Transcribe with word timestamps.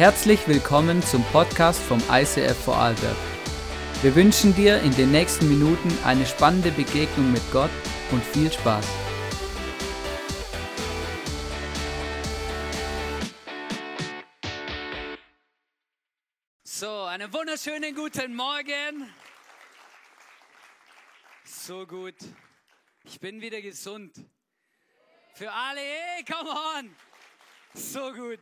Herzlich 0.00 0.48
willkommen 0.48 1.02
zum 1.02 1.22
Podcast 1.24 1.78
vom 1.78 2.02
ICF 2.10 2.56
Vorarlberg. 2.64 3.18
Wir 4.00 4.14
wünschen 4.14 4.54
dir 4.54 4.80
in 4.80 4.96
den 4.96 5.10
nächsten 5.10 5.46
Minuten 5.46 5.92
eine 6.06 6.24
spannende 6.24 6.70
Begegnung 6.70 7.30
mit 7.30 7.42
Gott 7.52 7.68
und 8.10 8.24
viel 8.24 8.50
Spaß. 8.50 8.86
So, 16.62 17.02
einen 17.02 17.30
wunderschönen 17.30 17.94
guten 17.94 18.34
Morgen. 18.34 19.12
So 21.44 21.86
gut. 21.86 22.16
Ich 23.04 23.20
bin 23.20 23.42
wieder 23.42 23.60
gesund. 23.60 24.14
Für 25.34 25.52
alle, 25.52 25.80
hey, 25.80 26.24
come 26.24 26.48
on. 26.48 26.96
So 27.74 28.14
gut. 28.14 28.40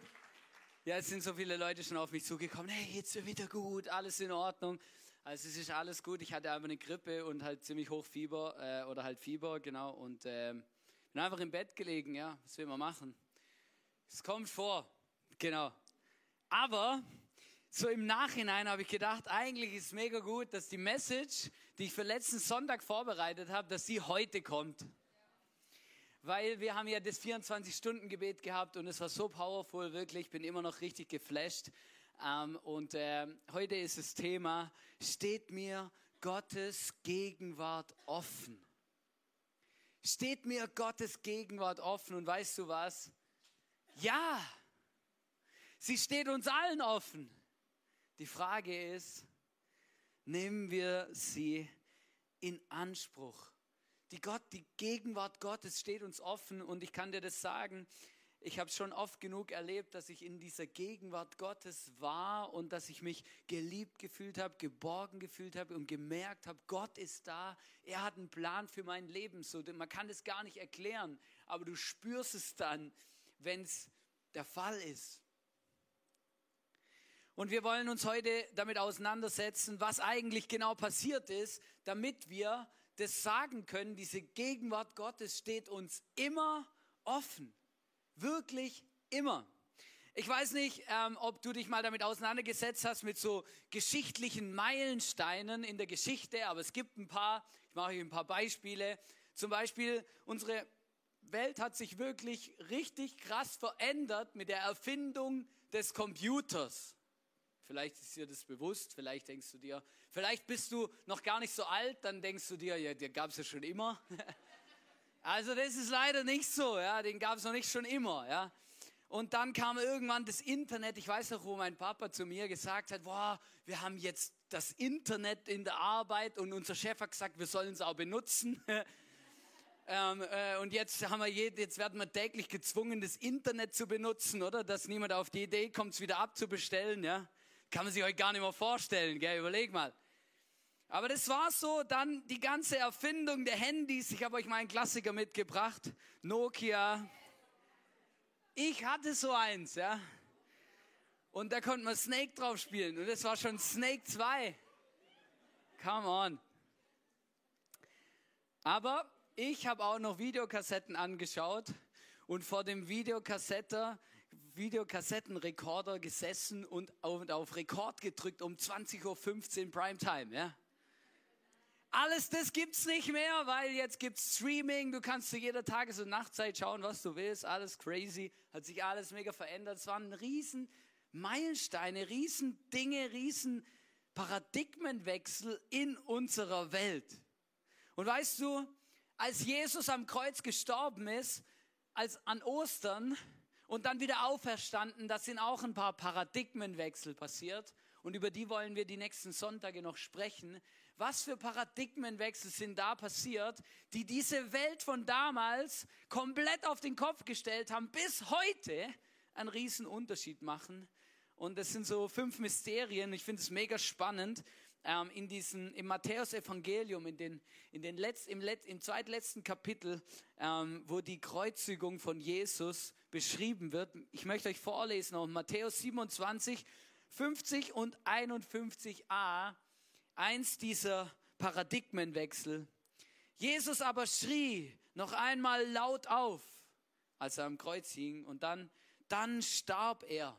Ja, 0.88 0.97
es 0.97 1.09
sind 1.09 1.23
so 1.23 1.34
viele 1.34 1.59
Leute 1.59 1.84
schon 1.84 1.98
auf 1.98 2.12
mich 2.12 2.24
zugekommen. 2.24 2.70
Hey, 2.70 2.91
geht's 2.91 3.12
dir 3.12 3.27
wieder 3.27 3.46
gut? 3.46 3.87
Alles 3.88 4.20
in 4.20 4.33
Ordnung? 4.33 4.80
Also 5.23 5.46
es 5.46 5.59
ist 5.59 5.70
alles 5.70 6.02
gut. 6.02 6.23
Ich 6.23 6.33
hatte 6.33 6.51
einfach 6.51 6.65
eine 6.65 6.79
Grippe 6.79 7.27
und 7.27 7.42
halt 7.42 7.62
ziemlich 7.62 7.91
hoch 7.91 8.06
Fieber 8.06 8.56
äh, 8.59 8.91
oder 8.91 9.05
halt 9.05 9.19
Fieber, 9.19 9.60
genau. 9.60 9.91
Und 9.91 10.24
äh, 10.24 10.55
bin 11.12 11.23
einfach 11.23 11.41
im 11.41 11.51
Bett 11.51 11.77
gelegen, 11.77 12.15
ja. 12.15 12.38
Was 12.43 12.56
will 12.56 12.65
man 12.65 12.79
machen? 12.79 13.15
Es 14.09 14.24
kommt 14.24 14.48
vor, 14.48 14.91
genau. 15.38 15.74
Aber 16.48 17.02
so 17.68 17.91
im 17.91 18.07
Nachhinein 18.07 18.66
habe 18.66 18.80
ich 18.80 18.88
gedacht, 18.88 19.24
eigentlich 19.27 19.74
ist 19.74 19.88
es 19.88 19.93
mega 19.93 20.20
gut, 20.20 20.55
dass 20.55 20.70
die 20.70 20.79
Message, 20.79 21.51
die 21.77 21.84
ich 21.84 21.93
für 21.93 22.02
letzten 22.02 22.38
Sonntag 22.38 22.82
vorbereitet 22.82 23.51
habe, 23.51 23.68
dass 23.68 23.84
sie 23.84 24.01
heute 24.01 24.41
kommt 24.41 24.87
weil 26.22 26.60
wir 26.60 26.74
haben 26.74 26.88
ja 26.88 27.00
das 27.00 27.20
24-Stunden-Gebet 27.22 28.42
gehabt 28.42 28.76
und 28.76 28.86
es 28.86 29.00
war 29.00 29.09
so 29.09 29.28
powerful, 29.28 29.92
wirklich. 29.92 30.26
Ich 30.26 30.30
bin 30.30 30.45
immer 30.45 30.62
noch 30.62 30.80
richtig 30.80 31.09
geflasht. 31.09 31.70
Ähm, 32.24 32.56
und 32.65 32.95
äh, 32.95 33.26
heute 33.52 33.76
ist 33.76 33.98
das 33.98 34.15
Thema, 34.15 34.73
steht 35.01 35.51
mir 35.51 35.90
Gottes 36.20 36.93
Gegenwart 37.02 37.95
offen? 38.06 38.65
Steht 40.04 40.46
mir 40.46 40.66
Gottes 40.68 41.23
Gegenwart 41.23 41.80
offen? 41.80 42.16
Und 42.16 42.26
weißt 42.26 42.59
du 42.59 42.68
was? 42.68 43.12
Ja, 43.96 44.40
sie 45.78 45.96
steht 45.96 46.28
uns 46.28 46.46
allen 46.46 46.80
offen. 46.80 47.30
Die 48.18 48.26
Frage 48.26 48.93
ist, 48.95 49.24
nehmen 50.24 50.71
wir 50.71 51.09
sie 51.12 51.68
in 52.40 52.60
Anspruch? 52.68 53.52
Die 54.10 54.20
Gott, 54.20 54.42
die 54.52 54.64
Gegenwart 54.78 55.38
Gottes 55.38 55.78
steht 55.78 56.02
uns 56.02 56.20
offen 56.20 56.62
und 56.62 56.82
ich 56.82 56.92
kann 56.92 57.12
dir 57.12 57.20
das 57.20 57.40
sagen. 57.40 57.87
Ich 58.40 58.59
habe 58.59 58.70
schon 58.70 58.92
oft 58.92 59.20
genug 59.20 59.50
erlebt, 59.50 59.95
dass 59.95 60.09
ich 60.09 60.24
in 60.24 60.38
dieser 60.38 60.66
Gegenwart 60.66 61.37
Gottes 61.38 61.92
war 61.98 62.54
und 62.54 62.73
dass 62.73 62.88
ich 62.88 63.02
mich 63.02 63.24
geliebt 63.48 63.98
gefühlt 63.98 64.38
habe, 64.38 64.54
geborgen 64.59 65.19
gefühlt 65.19 65.56
habe 65.56 65.75
und 65.75 65.88
gemerkt 65.88 66.47
habe, 66.47 66.59
Gott 66.69 66.97
ist 66.97 67.26
da. 67.26 67.59
Er 67.82 68.03
hat 68.03 68.16
einen 68.16 68.31
Plan 68.31 68.69
für 68.69 68.84
mein 68.84 69.09
Leben. 69.09 69.42
So, 69.42 69.62
man 69.75 69.88
kann 69.88 70.09
das 70.09 70.25
gar 70.25 70.44
nicht 70.44 70.56
erklären, 70.56 71.19
aber 71.47 71.65
du 71.65 71.75
spürst 71.75 72.34
es 72.34 72.54
dann, 72.54 72.93
wenn 73.41 73.62
es 73.62 73.91
der 74.34 74.44
Fall 74.44 74.81
ist. 74.82 75.20
Und 77.34 77.50
wir 77.50 77.62
wollen 77.62 77.88
uns 77.88 78.04
heute 78.04 78.31
damit 78.54 78.78
auseinandersetzen, 78.78 79.81
was 79.81 80.00
eigentlich 80.00 80.48
genau 80.48 80.75
passiert 80.75 81.28
ist, 81.28 81.60
damit 81.84 82.28
wir 82.28 82.69
das 82.99 83.22
sagen 83.22 83.65
können, 83.65 83.94
diese 83.94 84.21
Gegenwart 84.21 84.97
Gottes 84.97 85.38
steht 85.38 85.69
uns 85.69 86.03
immer 86.16 86.66
offen. 87.05 87.55
Wirklich 88.16 88.84
immer. 89.10 89.47
Ich 90.15 90.27
weiß 90.27 90.53
nicht, 90.53 90.82
ähm, 90.88 91.16
ob 91.21 91.41
du 91.43 91.53
dich 91.53 91.69
mal 91.69 91.82
damit 91.82 92.03
auseinandergesetzt 92.03 92.84
hast 92.84 93.05
mit 93.05 93.16
so 93.16 93.44
geschichtlichen 93.71 94.53
Meilensteinen 94.53 95.62
in 95.62 95.78
der 95.78 95.87
Geschichte, 95.87 96.47
aber 96.49 96.61
es 96.61 96.72
gibt 96.72 96.99
ein 96.99 97.06
paar. 97.06 97.45
Ich 97.69 97.75
mache 97.77 97.91
euch 97.93 98.00
ein 98.00 98.11
paar 98.11 98.27
Beispiele. 98.27 98.99
Zum 99.34 99.51
Beispiel, 99.51 100.05
unsere 100.25 100.67
Welt 101.21 101.61
hat 101.61 101.77
sich 101.77 101.99
wirklich 101.99 102.53
richtig 102.69 103.17
krass 103.19 103.56
verändert 103.56 104.34
mit 104.34 104.49
der 104.49 104.59
Erfindung 104.59 105.47
des 105.72 105.95
Computers. 105.95 106.97
Vielleicht 107.69 108.01
ist 108.01 108.17
dir 108.17 108.27
das 108.27 108.45
bewusst, 108.45 108.95
vielleicht 108.95 109.29
denkst 109.29 109.51
du 109.51 109.59
dir, 109.59 109.83
vielleicht 110.11 110.47
bist 110.47 110.73
du 110.73 110.89
noch 111.05 111.23
gar 111.23 111.39
nicht 111.39 111.53
so 111.53 111.65
alt, 111.65 112.03
dann 112.03 112.23
denkst 112.23 112.49
du 112.49 112.56
dir, 112.56 112.79
ja, 112.79 112.95
den 112.95 113.12
gab 113.12 113.29
es 113.29 113.37
ja 113.37 113.45
schon 113.45 113.62
immer. 113.62 114.01
also 115.21 115.55
das 115.55 115.77
ist 115.77 115.91
leider 115.91 116.25
nicht 116.25 116.51
so, 116.51 116.78
ja, 116.78 117.03
den 117.03 117.19
gab 117.19 117.37
es 117.37 117.45
noch 117.45 117.53
nicht 117.53 117.71
schon 117.71 117.84
immer, 117.84 118.27
ja. 118.27 118.51
Und 119.09 119.34
dann 119.34 119.53
kam 119.53 119.77
irgendwann 119.77 120.25
das 120.25 120.41
Internet. 120.41 120.97
Ich 120.97 121.07
weiß 121.07 121.28
noch, 121.33 121.45
wo 121.45 121.57
mein 121.57 121.77
Papa 121.77 122.11
zu 122.11 122.25
mir 122.25 122.49
gesagt 122.49 122.91
hat, 122.91 123.03
boah, 123.03 123.39
wir 123.67 123.83
haben 123.83 123.99
jetzt 123.99 124.33
das 124.49 124.73
Internet 124.73 125.47
in 125.47 125.62
der 125.62 125.77
Arbeit 125.77 126.39
und 126.39 126.55
unser 126.55 126.75
Chef 126.75 126.99
hat 127.01 127.11
gesagt, 127.11 127.39
wir 127.39 127.47
sollen 127.47 127.75
es 127.75 127.83
auch 127.83 127.95
benutzen. 127.95 128.65
ähm, 129.87 130.23
äh, 130.23 130.57
und 130.57 130.73
jetzt, 130.73 131.07
haben 131.07 131.21
wir 131.21 131.27
je, 131.27 131.53
jetzt 131.55 131.77
werden 131.77 131.99
wir 131.99 132.11
täglich 132.11 132.49
gezwungen, 132.49 133.03
das 133.03 133.17
Internet 133.17 133.75
zu 133.75 133.87
benutzen, 133.87 134.43
oder? 134.43 134.65
Dass 134.65 134.89
niemand 134.89 135.12
auf 135.12 135.28
die 135.28 135.43
Idee 135.43 135.69
kommt, 135.69 135.93
es 135.93 136.01
wieder 136.01 136.19
abzubestellen, 136.19 137.05
ja. 137.05 137.28
Kann 137.71 137.84
man 137.84 137.93
sich 137.93 138.03
euch 138.03 138.17
gar 138.17 138.33
nicht 138.33 138.41
mehr 138.41 138.53
vorstellen, 138.53 139.19
gell? 139.19 139.39
Überleg 139.39 139.73
mal. 139.73 139.93
Aber 140.89 141.09
das 141.09 141.29
war 141.29 141.51
so, 141.53 141.83
dann 141.83 142.27
die 142.29 142.41
ganze 142.41 142.79
Erfindung 142.79 143.45
der 143.45 143.56
Handys. 143.56 144.11
Ich 144.11 144.23
habe 144.25 144.37
euch 144.37 144.47
mal 144.47 144.56
einen 144.56 144.69
Klassiker 144.69 145.12
mitgebracht. 145.12 145.93
Nokia. 146.23 147.09
Ich 148.55 148.84
hatte 148.84 149.15
so 149.15 149.33
eins, 149.33 149.75
ja. 149.75 150.01
Und 151.31 151.53
da 151.53 151.61
konnte 151.61 151.84
man 151.84 151.95
Snake 151.95 152.33
drauf 152.34 152.59
spielen. 152.59 152.97
Und 152.97 153.07
das 153.07 153.23
war 153.23 153.37
schon 153.37 153.59
Snake 153.59 154.03
2. 154.05 154.57
Come 155.83 156.09
on. 156.09 156.41
Aber 158.65 159.12
ich 159.37 159.67
habe 159.67 159.84
auch 159.84 159.99
noch 159.99 160.19
Videokassetten 160.19 160.97
angeschaut. 160.97 161.67
Und 162.27 162.45
vor 162.45 162.65
dem 162.65 162.89
Videokassette 162.89 163.99
Videokassettenrekorder 164.59 165.99
gesessen 165.99 166.65
und 166.65 166.93
auf, 167.03 167.29
auf 167.31 167.57
Rekord 167.57 168.01
gedrückt 168.01 168.43
um 168.43 168.57
20.15 168.57 169.05
Uhr 169.65 169.71
Primetime, 169.71 170.35
ja. 170.35 170.55
Alles 171.91 172.29
das 172.29 172.53
gibt's 172.53 172.85
nicht 172.85 173.11
mehr, 173.11 173.47
weil 173.47 173.71
jetzt 173.73 173.99
gibt's 173.99 174.37
Streaming, 174.37 174.93
du 174.93 175.01
kannst 175.01 175.31
zu 175.31 175.39
jeder 175.39 175.65
Tages- 175.65 176.01
und 176.01 176.11
Nachtzeit 176.11 176.59
schauen, 176.59 176.83
was 176.83 177.01
du 177.01 177.17
willst, 177.17 177.47
alles 177.47 177.79
crazy, 177.79 178.31
hat 178.53 178.67
sich 178.67 178.85
alles 178.85 179.11
mega 179.11 179.33
verändert. 179.33 179.79
Es 179.79 179.87
waren 179.87 180.13
riesen 180.13 180.69
Meilensteine, 181.13 182.09
riesen 182.11 182.59
Dinge, 182.71 183.11
riesen 183.13 183.65
Paradigmenwechsel 184.15 185.59
in 185.71 185.97
unserer 185.97 186.73
Welt. 186.73 187.23
Und 187.95 188.05
weißt 188.05 188.41
du, 188.41 188.67
als 189.17 189.45
Jesus 189.45 189.89
am 189.89 190.05
Kreuz 190.05 190.43
gestorben 190.43 191.09
ist, 191.09 191.43
als 191.95 192.19
an 192.27 192.43
Ostern, 192.43 193.17
und 193.69 193.84
dann 193.87 194.01
wieder 194.01 194.27
auferstanden. 194.27 195.06
Das 195.06 195.25
sind 195.25 195.39
auch 195.39 195.62
ein 195.62 195.75
paar 195.75 195.93
Paradigmenwechsel 195.93 197.15
passiert 197.15 197.73
und 198.03 198.15
über 198.15 198.31
die 198.31 198.49
wollen 198.49 198.75
wir 198.75 198.84
die 198.84 198.97
nächsten 198.97 199.33
Sonntage 199.33 199.83
noch 199.83 199.97
sprechen. 199.97 200.61
Was 200.97 201.23
für 201.23 201.37
Paradigmenwechsel 201.37 202.51
sind 202.51 202.77
da 202.77 202.97
passiert, 202.97 203.61
die 203.93 204.05
diese 204.05 204.53
Welt 204.53 204.83
von 204.83 205.07
damals 205.07 205.87
komplett 206.09 206.67
auf 206.67 206.81
den 206.81 206.97
Kopf 206.97 207.25
gestellt 207.25 207.71
haben, 207.71 207.91
bis 207.91 208.28
heute 208.31 208.93
einen 209.34 209.49
riesen 209.49 209.87
Unterschied 209.87 210.43
machen. 210.43 210.89
Und 211.37 211.57
das 211.57 211.73
sind 211.73 211.87
so 211.87 212.09
fünf 212.09 212.41
Mysterien. 212.41 213.12
Ich 213.12 213.23
finde 213.23 213.43
es 213.43 213.51
mega 213.51 213.78
spannend 213.78 214.43
ähm, 214.83 215.11
in 215.11 215.28
diesen, 215.28 215.73
im 215.75 215.87
Matthäus-Evangelium, 215.87 217.07
in 217.07 217.17
den, 217.17 217.41
in 217.71 217.83
den 217.83 217.97
Letz-, 217.97 218.27
im, 218.27 218.41
Letz-, 218.41 218.67
im 218.67 218.81
zweitletzten 218.81 219.45
Kapitel, 219.45 220.03
ähm, 220.39 220.83
wo 220.87 221.01
die 221.01 221.21
Kreuzigung 221.21 222.01
von 222.01 222.19
Jesus 222.19 222.92
beschrieben 223.10 223.72
wird. 223.72 223.95
Ich 224.13 224.25
möchte 224.25 224.49
euch 224.49 224.59
vorlesen 224.59 225.16
aus 225.16 225.28
Matthäus 225.28 225.78
27, 225.78 226.65
50 227.09 227.72
und 227.75 227.99
51a, 228.05 229.55
eins 230.15 230.59
dieser 230.59 231.15
Paradigmenwechsel. 231.39 232.66
Jesus 233.37 233.81
aber 233.81 234.07
schrie 234.07 234.72
noch 234.95 235.13
einmal 235.13 235.65
laut 235.71 236.09
auf, 236.09 236.43
als 237.19 237.39
er 237.39 237.45
am 237.45 237.57
Kreuz 237.57 237.93
hing, 237.93 238.25
und 238.25 238.43
dann, 238.43 238.71
dann 239.09 239.43
starb 239.43 240.04
er. 240.09 240.37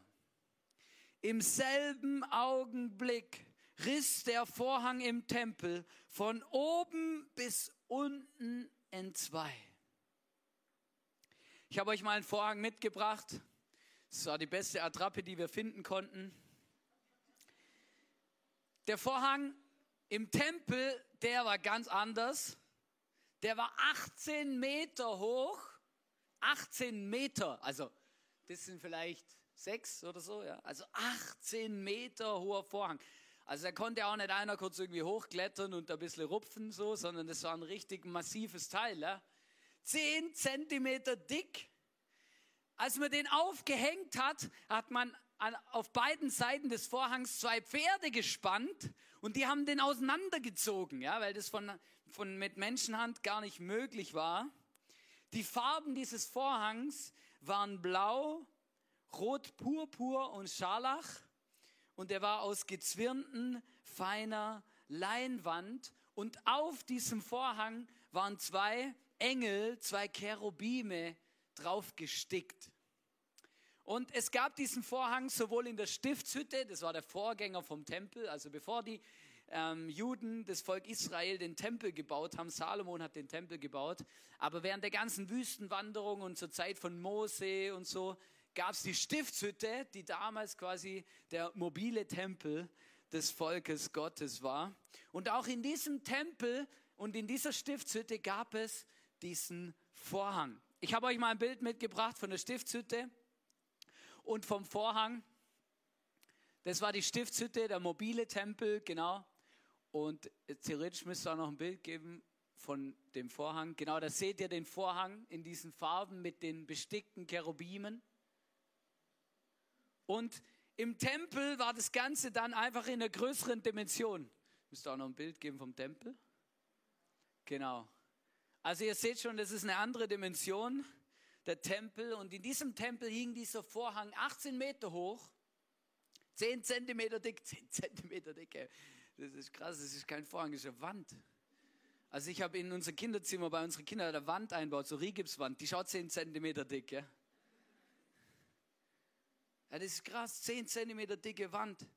Im 1.22 1.42
selben 1.42 2.24
Augenblick 2.26 3.46
riss 3.86 4.24
der 4.24 4.46
Vorhang 4.46 5.00
im 5.02 5.28
Tempel 5.28 5.86
von 6.08 6.44
oben 6.44 7.30
bis 7.36 7.72
unten 7.88 8.70
entzwei. 8.92 9.54
Ich 11.72 11.78
habe 11.78 11.92
euch 11.92 12.02
mal 12.02 12.14
einen 12.14 12.24
Vorhang 12.24 12.60
mitgebracht. 12.62 13.40
Das 14.10 14.26
war 14.26 14.40
die 14.40 14.48
beste 14.48 14.82
Attrappe, 14.82 15.22
die 15.22 15.38
wir 15.38 15.48
finden 15.48 15.84
konnten. 15.84 16.34
Der 18.88 18.98
Vorhang 18.98 19.54
im 20.08 20.32
Tempel, 20.32 21.00
der 21.22 21.46
war 21.46 21.60
ganz 21.60 21.88
anders. 21.88 22.58
Der 23.44 23.56
war 23.56 23.72
18 23.92 24.60
Meter 24.60 25.20
hoch. 25.20 25.62
18 26.40 27.08
Meter. 27.08 27.64
Also, 27.64 27.92
das 28.48 28.66
sind 28.66 28.82
vielleicht 28.82 29.38
sechs 29.54 30.04
oder 30.04 30.22
so, 30.22 30.42
ja. 30.42 30.58
Also 30.64 30.86
18 30.94 31.84
Meter 31.84 32.40
hoher 32.40 32.64
Vorhang. 32.64 33.00
Also 33.46 33.66
da 33.66 33.72
konnte 33.72 34.08
auch 34.08 34.16
nicht 34.16 34.32
einer 34.32 34.58
kurz 34.58 34.80
irgendwie 34.80 35.04
hochklettern 35.04 35.76
und 35.76 35.92
ein 35.92 36.00
bisschen 36.00 36.26
rupfen 36.26 36.72
so, 36.72 36.96
sondern 36.96 37.28
das 37.28 37.44
war 37.44 37.54
ein 37.54 37.62
richtig 37.62 38.06
massives 38.06 38.70
Teil, 38.70 38.98
ja. 38.98 39.22
Zehn 39.90 40.36
Zentimeter 40.36 41.16
dick. 41.16 41.68
Als 42.76 42.98
man 42.98 43.10
den 43.10 43.26
aufgehängt 43.26 44.20
hat, 44.20 44.48
hat 44.70 44.92
man 44.92 45.18
an, 45.40 45.56
auf 45.72 45.92
beiden 45.92 46.30
Seiten 46.30 46.70
des 46.70 46.86
Vorhangs 46.86 47.40
zwei 47.40 47.60
Pferde 47.60 48.12
gespannt 48.12 48.92
und 49.20 49.36
die 49.36 49.48
haben 49.48 49.66
den 49.66 49.80
auseinandergezogen, 49.80 51.02
ja, 51.02 51.20
weil 51.22 51.34
das 51.34 51.50
von, 51.50 51.72
von 52.12 52.38
mit 52.38 52.56
Menschenhand 52.56 53.24
gar 53.24 53.42
nicht 53.42 53.60
möglich 53.62 54.14
war. 54.14 54.48
Die 55.34 55.44
Farben 55.44 55.96
dieses 55.96 56.24
Vorhangs 56.24 57.12
waren 57.42 57.82
blau, 57.82 58.46
rot, 59.14 59.58
purpur 59.58 60.34
und 60.34 60.52
scharlach 60.52 61.08
und 61.96 62.12
er 62.12 62.22
war 62.22 62.42
aus 62.42 62.68
gezwirnten, 62.68 63.64
feiner 63.82 64.62
Leinwand 64.88 65.92
und 66.14 66.38
auf 66.46 66.84
diesem 66.84 67.24
Vorhang 67.24 67.88
waren 68.12 68.38
zwei 68.38 68.94
Engel, 69.20 69.78
zwei 69.80 70.08
Cherubime 70.08 71.16
drauf 71.56 71.96
gestickt. 71.96 72.72
Und 73.84 74.14
es 74.14 74.32
gab 74.32 74.56
diesen 74.56 74.84
Vorhang 74.84 75.30
sowohl 75.30 75.68
in 75.68 75.76
der 75.76 75.88
Stiftshütte, 75.88 76.66
das 76.66 76.82
war 76.82 76.94
der 76.94 77.02
Vorgänger 77.02 77.64
vom 77.64 77.86
Tempel, 77.86 78.28
also 78.30 78.50
bevor 78.50 78.84
die 78.84 79.02
ähm, 79.52 79.90
Juden, 79.90 80.46
das 80.46 80.62
Volk 80.62 80.88
Israel, 80.88 81.38
den 81.38 81.56
Tempel 81.56 81.92
gebaut 81.92 82.38
haben. 82.38 82.50
Salomon 82.50 83.02
hat 83.02 83.16
den 83.16 83.28
Tempel 83.28 83.58
gebaut. 83.58 84.00
Aber 84.38 84.64
während 84.64 84.84
der 84.84 84.92
ganzen 84.92 85.30
Wüstenwanderung 85.30 86.22
und 86.22 86.38
zur 86.38 86.52
Zeit 86.52 86.78
von 86.78 87.00
Mose 87.00 87.76
und 87.76 87.88
so 87.88 88.18
gab 88.56 88.72
es 88.72 88.84
die 88.84 88.94
Stiftshütte, 88.94 89.88
die 89.94 90.04
damals 90.04 90.58
quasi 90.58 91.04
der 91.32 91.52
mobile 91.56 92.06
Tempel 92.08 92.70
des 93.12 93.32
Volkes 93.32 93.92
Gottes 93.92 94.42
war. 94.44 94.76
Und 95.12 95.30
auch 95.30 95.48
in 95.48 95.62
diesem 95.62 96.04
Tempel 96.04 96.68
und 96.96 97.16
in 97.16 97.28
dieser 97.28 97.54
Stiftshütte 97.54 98.20
gab 98.20 98.54
es 98.54 98.86
diesen 99.22 99.76
Vorhang. 99.94 100.60
Ich 100.80 100.94
habe 100.94 101.08
euch 101.08 101.18
mal 101.18 101.32
ein 101.32 101.40
Bild 101.40 101.62
mitgebracht 101.62 102.18
von 102.18 102.30
der 102.30 102.38
Stiftshütte 102.38 103.10
und 104.24 104.46
vom 104.46 104.66
Vorhang. 104.66 105.24
Das 106.64 106.82
war 106.82 106.94
die 106.94 107.02
Stiftshütte, 107.02 107.68
der 107.68 107.80
mobile 107.80 108.28
Tempel, 108.28 108.82
genau. 108.82 109.26
Und 109.92 110.30
theoretisch 110.62 111.06
müsste 111.06 111.30
es 111.30 111.34
auch 111.34 111.38
noch 111.38 111.48
ein 111.48 111.58
Bild 111.58 111.84
geben 111.84 112.22
von 112.56 112.96
dem 113.16 113.30
Vorhang. 113.30 113.76
Genau, 113.76 114.00
da 114.00 114.10
seht 114.10 114.40
ihr 114.40 114.50
den 114.50 114.66
Vorhang 114.66 115.26
in 115.30 115.44
diesen 115.44 115.72
Farben 115.72 116.22
mit 116.22 116.44
den 116.44 116.66
bestickten 116.66 117.26
Cherubimen. 117.26 118.02
Und 120.06 120.44
im 120.76 120.98
Tempel 120.98 121.58
war 121.60 121.74
das 121.74 121.92
Ganze 121.92 122.32
dann 122.32 122.54
einfach 122.54 122.88
in 122.88 122.94
einer 122.94 123.10
größeren 123.10 123.62
Dimension. 123.62 124.30
Müsste 124.70 124.92
auch 124.92 124.98
noch 124.98 125.06
ein 125.06 125.16
Bild 125.16 125.40
geben 125.40 125.58
vom 125.58 125.76
Tempel. 125.76 126.16
Genau. 127.46 127.88
Also 128.70 128.84
ihr 128.84 128.94
seht 128.94 129.20
schon, 129.20 129.36
das 129.36 129.50
ist 129.50 129.64
eine 129.64 129.78
andere 129.78 130.08
Dimension 130.08 130.86
der 131.48 131.60
Tempel 131.60 132.14
und 132.14 132.32
in 132.32 132.44
diesem 132.44 132.76
Tempel 132.76 133.10
hing 133.10 133.34
dieser 133.34 133.64
Vorhang 133.64 134.14
18 134.16 134.56
Meter 134.56 134.92
hoch, 134.92 135.28
10 136.36 136.62
Zentimeter 136.62 137.20
dick, 137.20 137.44
10 137.48 137.72
Zentimeter 137.72 138.32
dick. 138.32 138.54
Ey. 138.54 138.70
Das 139.18 139.34
ist 139.34 139.52
krass, 139.54 139.80
das 139.80 139.96
ist 139.96 140.08
kein 140.08 140.24
Vorhang, 140.24 140.52
das 140.52 140.62
ist 140.62 140.68
eine 140.68 140.80
Wand. 140.82 141.16
Also 142.12 142.30
ich 142.30 142.44
habe 142.44 142.60
in 142.60 142.72
unser 142.72 142.92
Kinderzimmer 142.92 143.50
bei 143.50 143.64
unseren 143.64 143.86
Kindern 143.86 144.14
eine 144.16 144.28
Wand 144.28 144.54
einbaut, 144.54 144.86
so 144.86 144.98
Rigipswand, 144.98 145.60
die 145.60 145.66
schaut 145.66 145.90
10 145.90 146.12
Zentimeter 146.12 146.64
dick. 146.64 146.92
Ja, 146.92 147.04
das 149.72 149.82
ist 149.82 150.06
krass, 150.06 150.44
10 150.44 150.68
Zentimeter 150.68 151.18
dicke 151.18 151.52
Wand. 151.52 151.88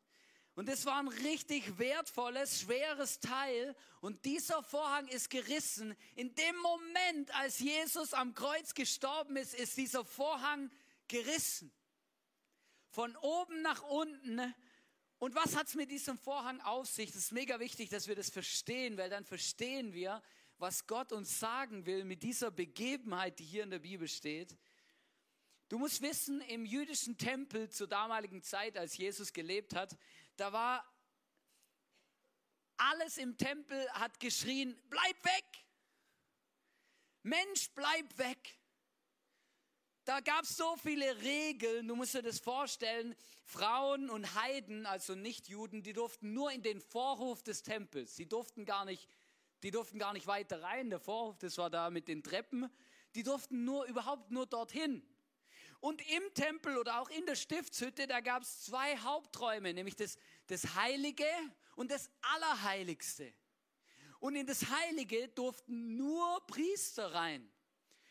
Und 0.54 0.68
es 0.68 0.84
war 0.84 0.98
ein 0.98 1.08
richtig 1.08 1.78
wertvolles, 1.78 2.60
schweres 2.60 3.20
Teil. 3.20 3.74
Und 4.00 4.24
dieser 4.26 4.62
Vorhang 4.62 5.08
ist 5.08 5.30
gerissen. 5.30 5.96
In 6.14 6.34
dem 6.34 6.56
Moment, 6.58 7.34
als 7.36 7.58
Jesus 7.58 8.12
am 8.12 8.34
Kreuz 8.34 8.74
gestorben 8.74 9.36
ist, 9.36 9.54
ist 9.54 9.78
dieser 9.78 10.04
Vorhang 10.04 10.70
gerissen. 11.08 11.72
Von 12.90 13.16
oben 13.16 13.62
nach 13.62 13.82
unten. 13.82 14.54
Und 15.18 15.34
was 15.34 15.56
hat 15.56 15.68
es 15.68 15.74
mit 15.74 15.90
diesem 15.90 16.18
Vorhang 16.18 16.60
auf 16.60 16.86
sich? 16.86 17.12
Das 17.12 17.22
ist 17.22 17.32
mega 17.32 17.58
wichtig, 17.58 17.88
dass 17.88 18.06
wir 18.06 18.16
das 18.16 18.28
verstehen, 18.28 18.98
weil 18.98 19.08
dann 19.08 19.24
verstehen 19.24 19.94
wir, 19.94 20.22
was 20.58 20.86
Gott 20.86 21.12
uns 21.12 21.40
sagen 21.40 21.86
will 21.86 22.04
mit 22.04 22.22
dieser 22.22 22.50
Begebenheit, 22.50 23.38
die 23.38 23.44
hier 23.44 23.62
in 23.62 23.70
der 23.70 23.78
Bibel 23.78 24.06
steht. 24.06 24.54
Du 25.72 25.78
musst 25.78 26.02
wissen, 26.02 26.42
im 26.42 26.66
jüdischen 26.66 27.16
Tempel 27.16 27.70
zur 27.70 27.86
damaligen 27.86 28.42
Zeit, 28.42 28.76
als 28.76 28.98
Jesus 28.98 29.32
gelebt 29.32 29.74
hat, 29.74 29.96
da 30.36 30.52
war 30.52 30.84
alles 32.76 33.16
im 33.18 33.36
Tempel 33.36 33.88
hat 33.92 34.18
geschrien, 34.18 34.76
bleib 34.90 35.24
weg! 35.24 35.44
Mensch, 37.22 37.70
bleib 37.74 38.18
weg! 38.18 38.58
Da 40.04 40.18
gab 40.18 40.42
es 40.42 40.56
so 40.56 40.76
viele 40.76 41.22
Regeln, 41.22 41.86
du 41.86 41.94
musst 41.94 42.14
dir 42.14 42.22
das 42.22 42.40
vorstellen, 42.40 43.14
Frauen 43.44 44.10
und 44.10 44.34
Heiden, 44.34 44.84
also 44.84 45.14
Nichtjuden, 45.14 45.84
die 45.84 45.92
durften 45.92 46.32
nur 46.32 46.50
in 46.50 46.62
den 46.62 46.80
Vorhof 46.80 47.44
des 47.44 47.62
Tempels. 47.62 48.16
Sie 48.16 48.28
durften 48.28 48.64
gar 48.64 48.84
nicht, 48.84 49.08
die 49.62 49.70
durften 49.70 50.00
gar 50.00 50.12
nicht 50.12 50.26
weiter 50.26 50.60
rein. 50.62 50.90
Der 50.90 50.98
Vorhof, 50.98 51.38
das 51.38 51.56
war 51.58 51.70
da 51.70 51.90
mit 51.90 52.08
den 52.08 52.24
Treppen. 52.24 52.68
Die 53.14 53.22
durften 53.22 53.64
nur 53.64 53.84
überhaupt 53.84 54.32
nur 54.32 54.46
dorthin. 54.46 55.06
Und 55.82 56.00
im 56.12 56.22
Tempel 56.34 56.78
oder 56.78 57.00
auch 57.00 57.10
in 57.10 57.26
der 57.26 57.34
Stiftshütte, 57.34 58.06
da 58.06 58.20
gab 58.20 58.44
es 58.44 58.66
zwei 58.66 58.96
Haupträume, 58.98 59.74
nämlich 59.74 59.96
das, 59.96 60.16
das 60.46 60.76
Heilige 60.76 61.26
und 61.74 61.90
das 61.90 62.08
Allerheiligste. 62.20 63.34
Und 64.20 64.36
in 64.36 64.46
das 64.46 64.70
Heilige 64.70 65.26
durften 65.26 65.96
nur 65.96 66.40
Priester 66.46 67.12
rein. 67.12 67.50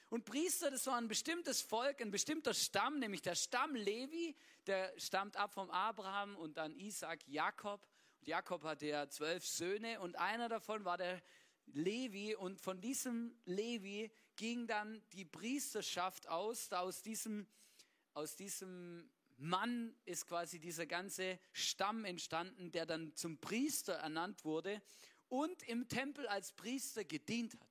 Und 0.09 0.25
Priester, 0.25 0.69
das 0.69 0.85
war 0.85 0.97
ein 0.97 1.07
bestimmtes 1.07 1.61
Volk, 1.61 2.01
ein 2.01 2.11
bestimmter 2.11 2.53
Stamm, 2.53 2.99
nämlich 2.99 3.21
der 3.21 3.35
Stamm 3.35 3.73
Levi, 3.73 4.35
der 4.67 4.91
stammt 4.97 5.37
ab 5.37 5.53
vom 5.53 5.69
Abraham 5.69 6.35
und 6.35 6.57
dann 6.57 6.75
Isaac, 6.75 7.25
Jakob. 7.25 7.87
Und 8.19 8.27
Jakob 8.27 8.65
hatte 8.65 8.87
ja 8.87 9.07
zwölf 9.07 9.47
Söhne 9.47 10.01
und 10.01 10.17
einer 10.17 10.49
davon 10.49 10.83
war 10.83 10.97
der 10.97 11.23
Levi 11.67 12.35
und 12.35 12.59
von 12.59 12.81
diesem 12.81 13.33
Levi 13.45 14.11
ging 14.35 14.67
dann 14.67 15.01
die 15.13 15.23
Priesterschaft 15.23 16.27
aus, 16.27 16.67
da 16.67 16.81
aus 16.81 17.01
diesem 17.01 17.47
aus 18.13 18.35
diesem 18.35 19.09
Mann 19.37 19.95
ist 20.05 20.27
quasi 20.27 20.59
dieser 20.59 20.85
ganze 20.85 21.39
Stamm 21.51 22.05
entstanden, 22.05 22.71
der 22.71 22.85
dann 22.85 23.15
zum 23.15 23.39
Priester 23.39 23.93
ernannt 23.93 24.45
wurde 24.45 24.81
und 25.29 25.63
im 25.63 25.87
Tempel 25.87 26.27
als 26.27 26.51
Priester 26.53 27.03
gedient 27.03 27.53
hat. 27.53 27.67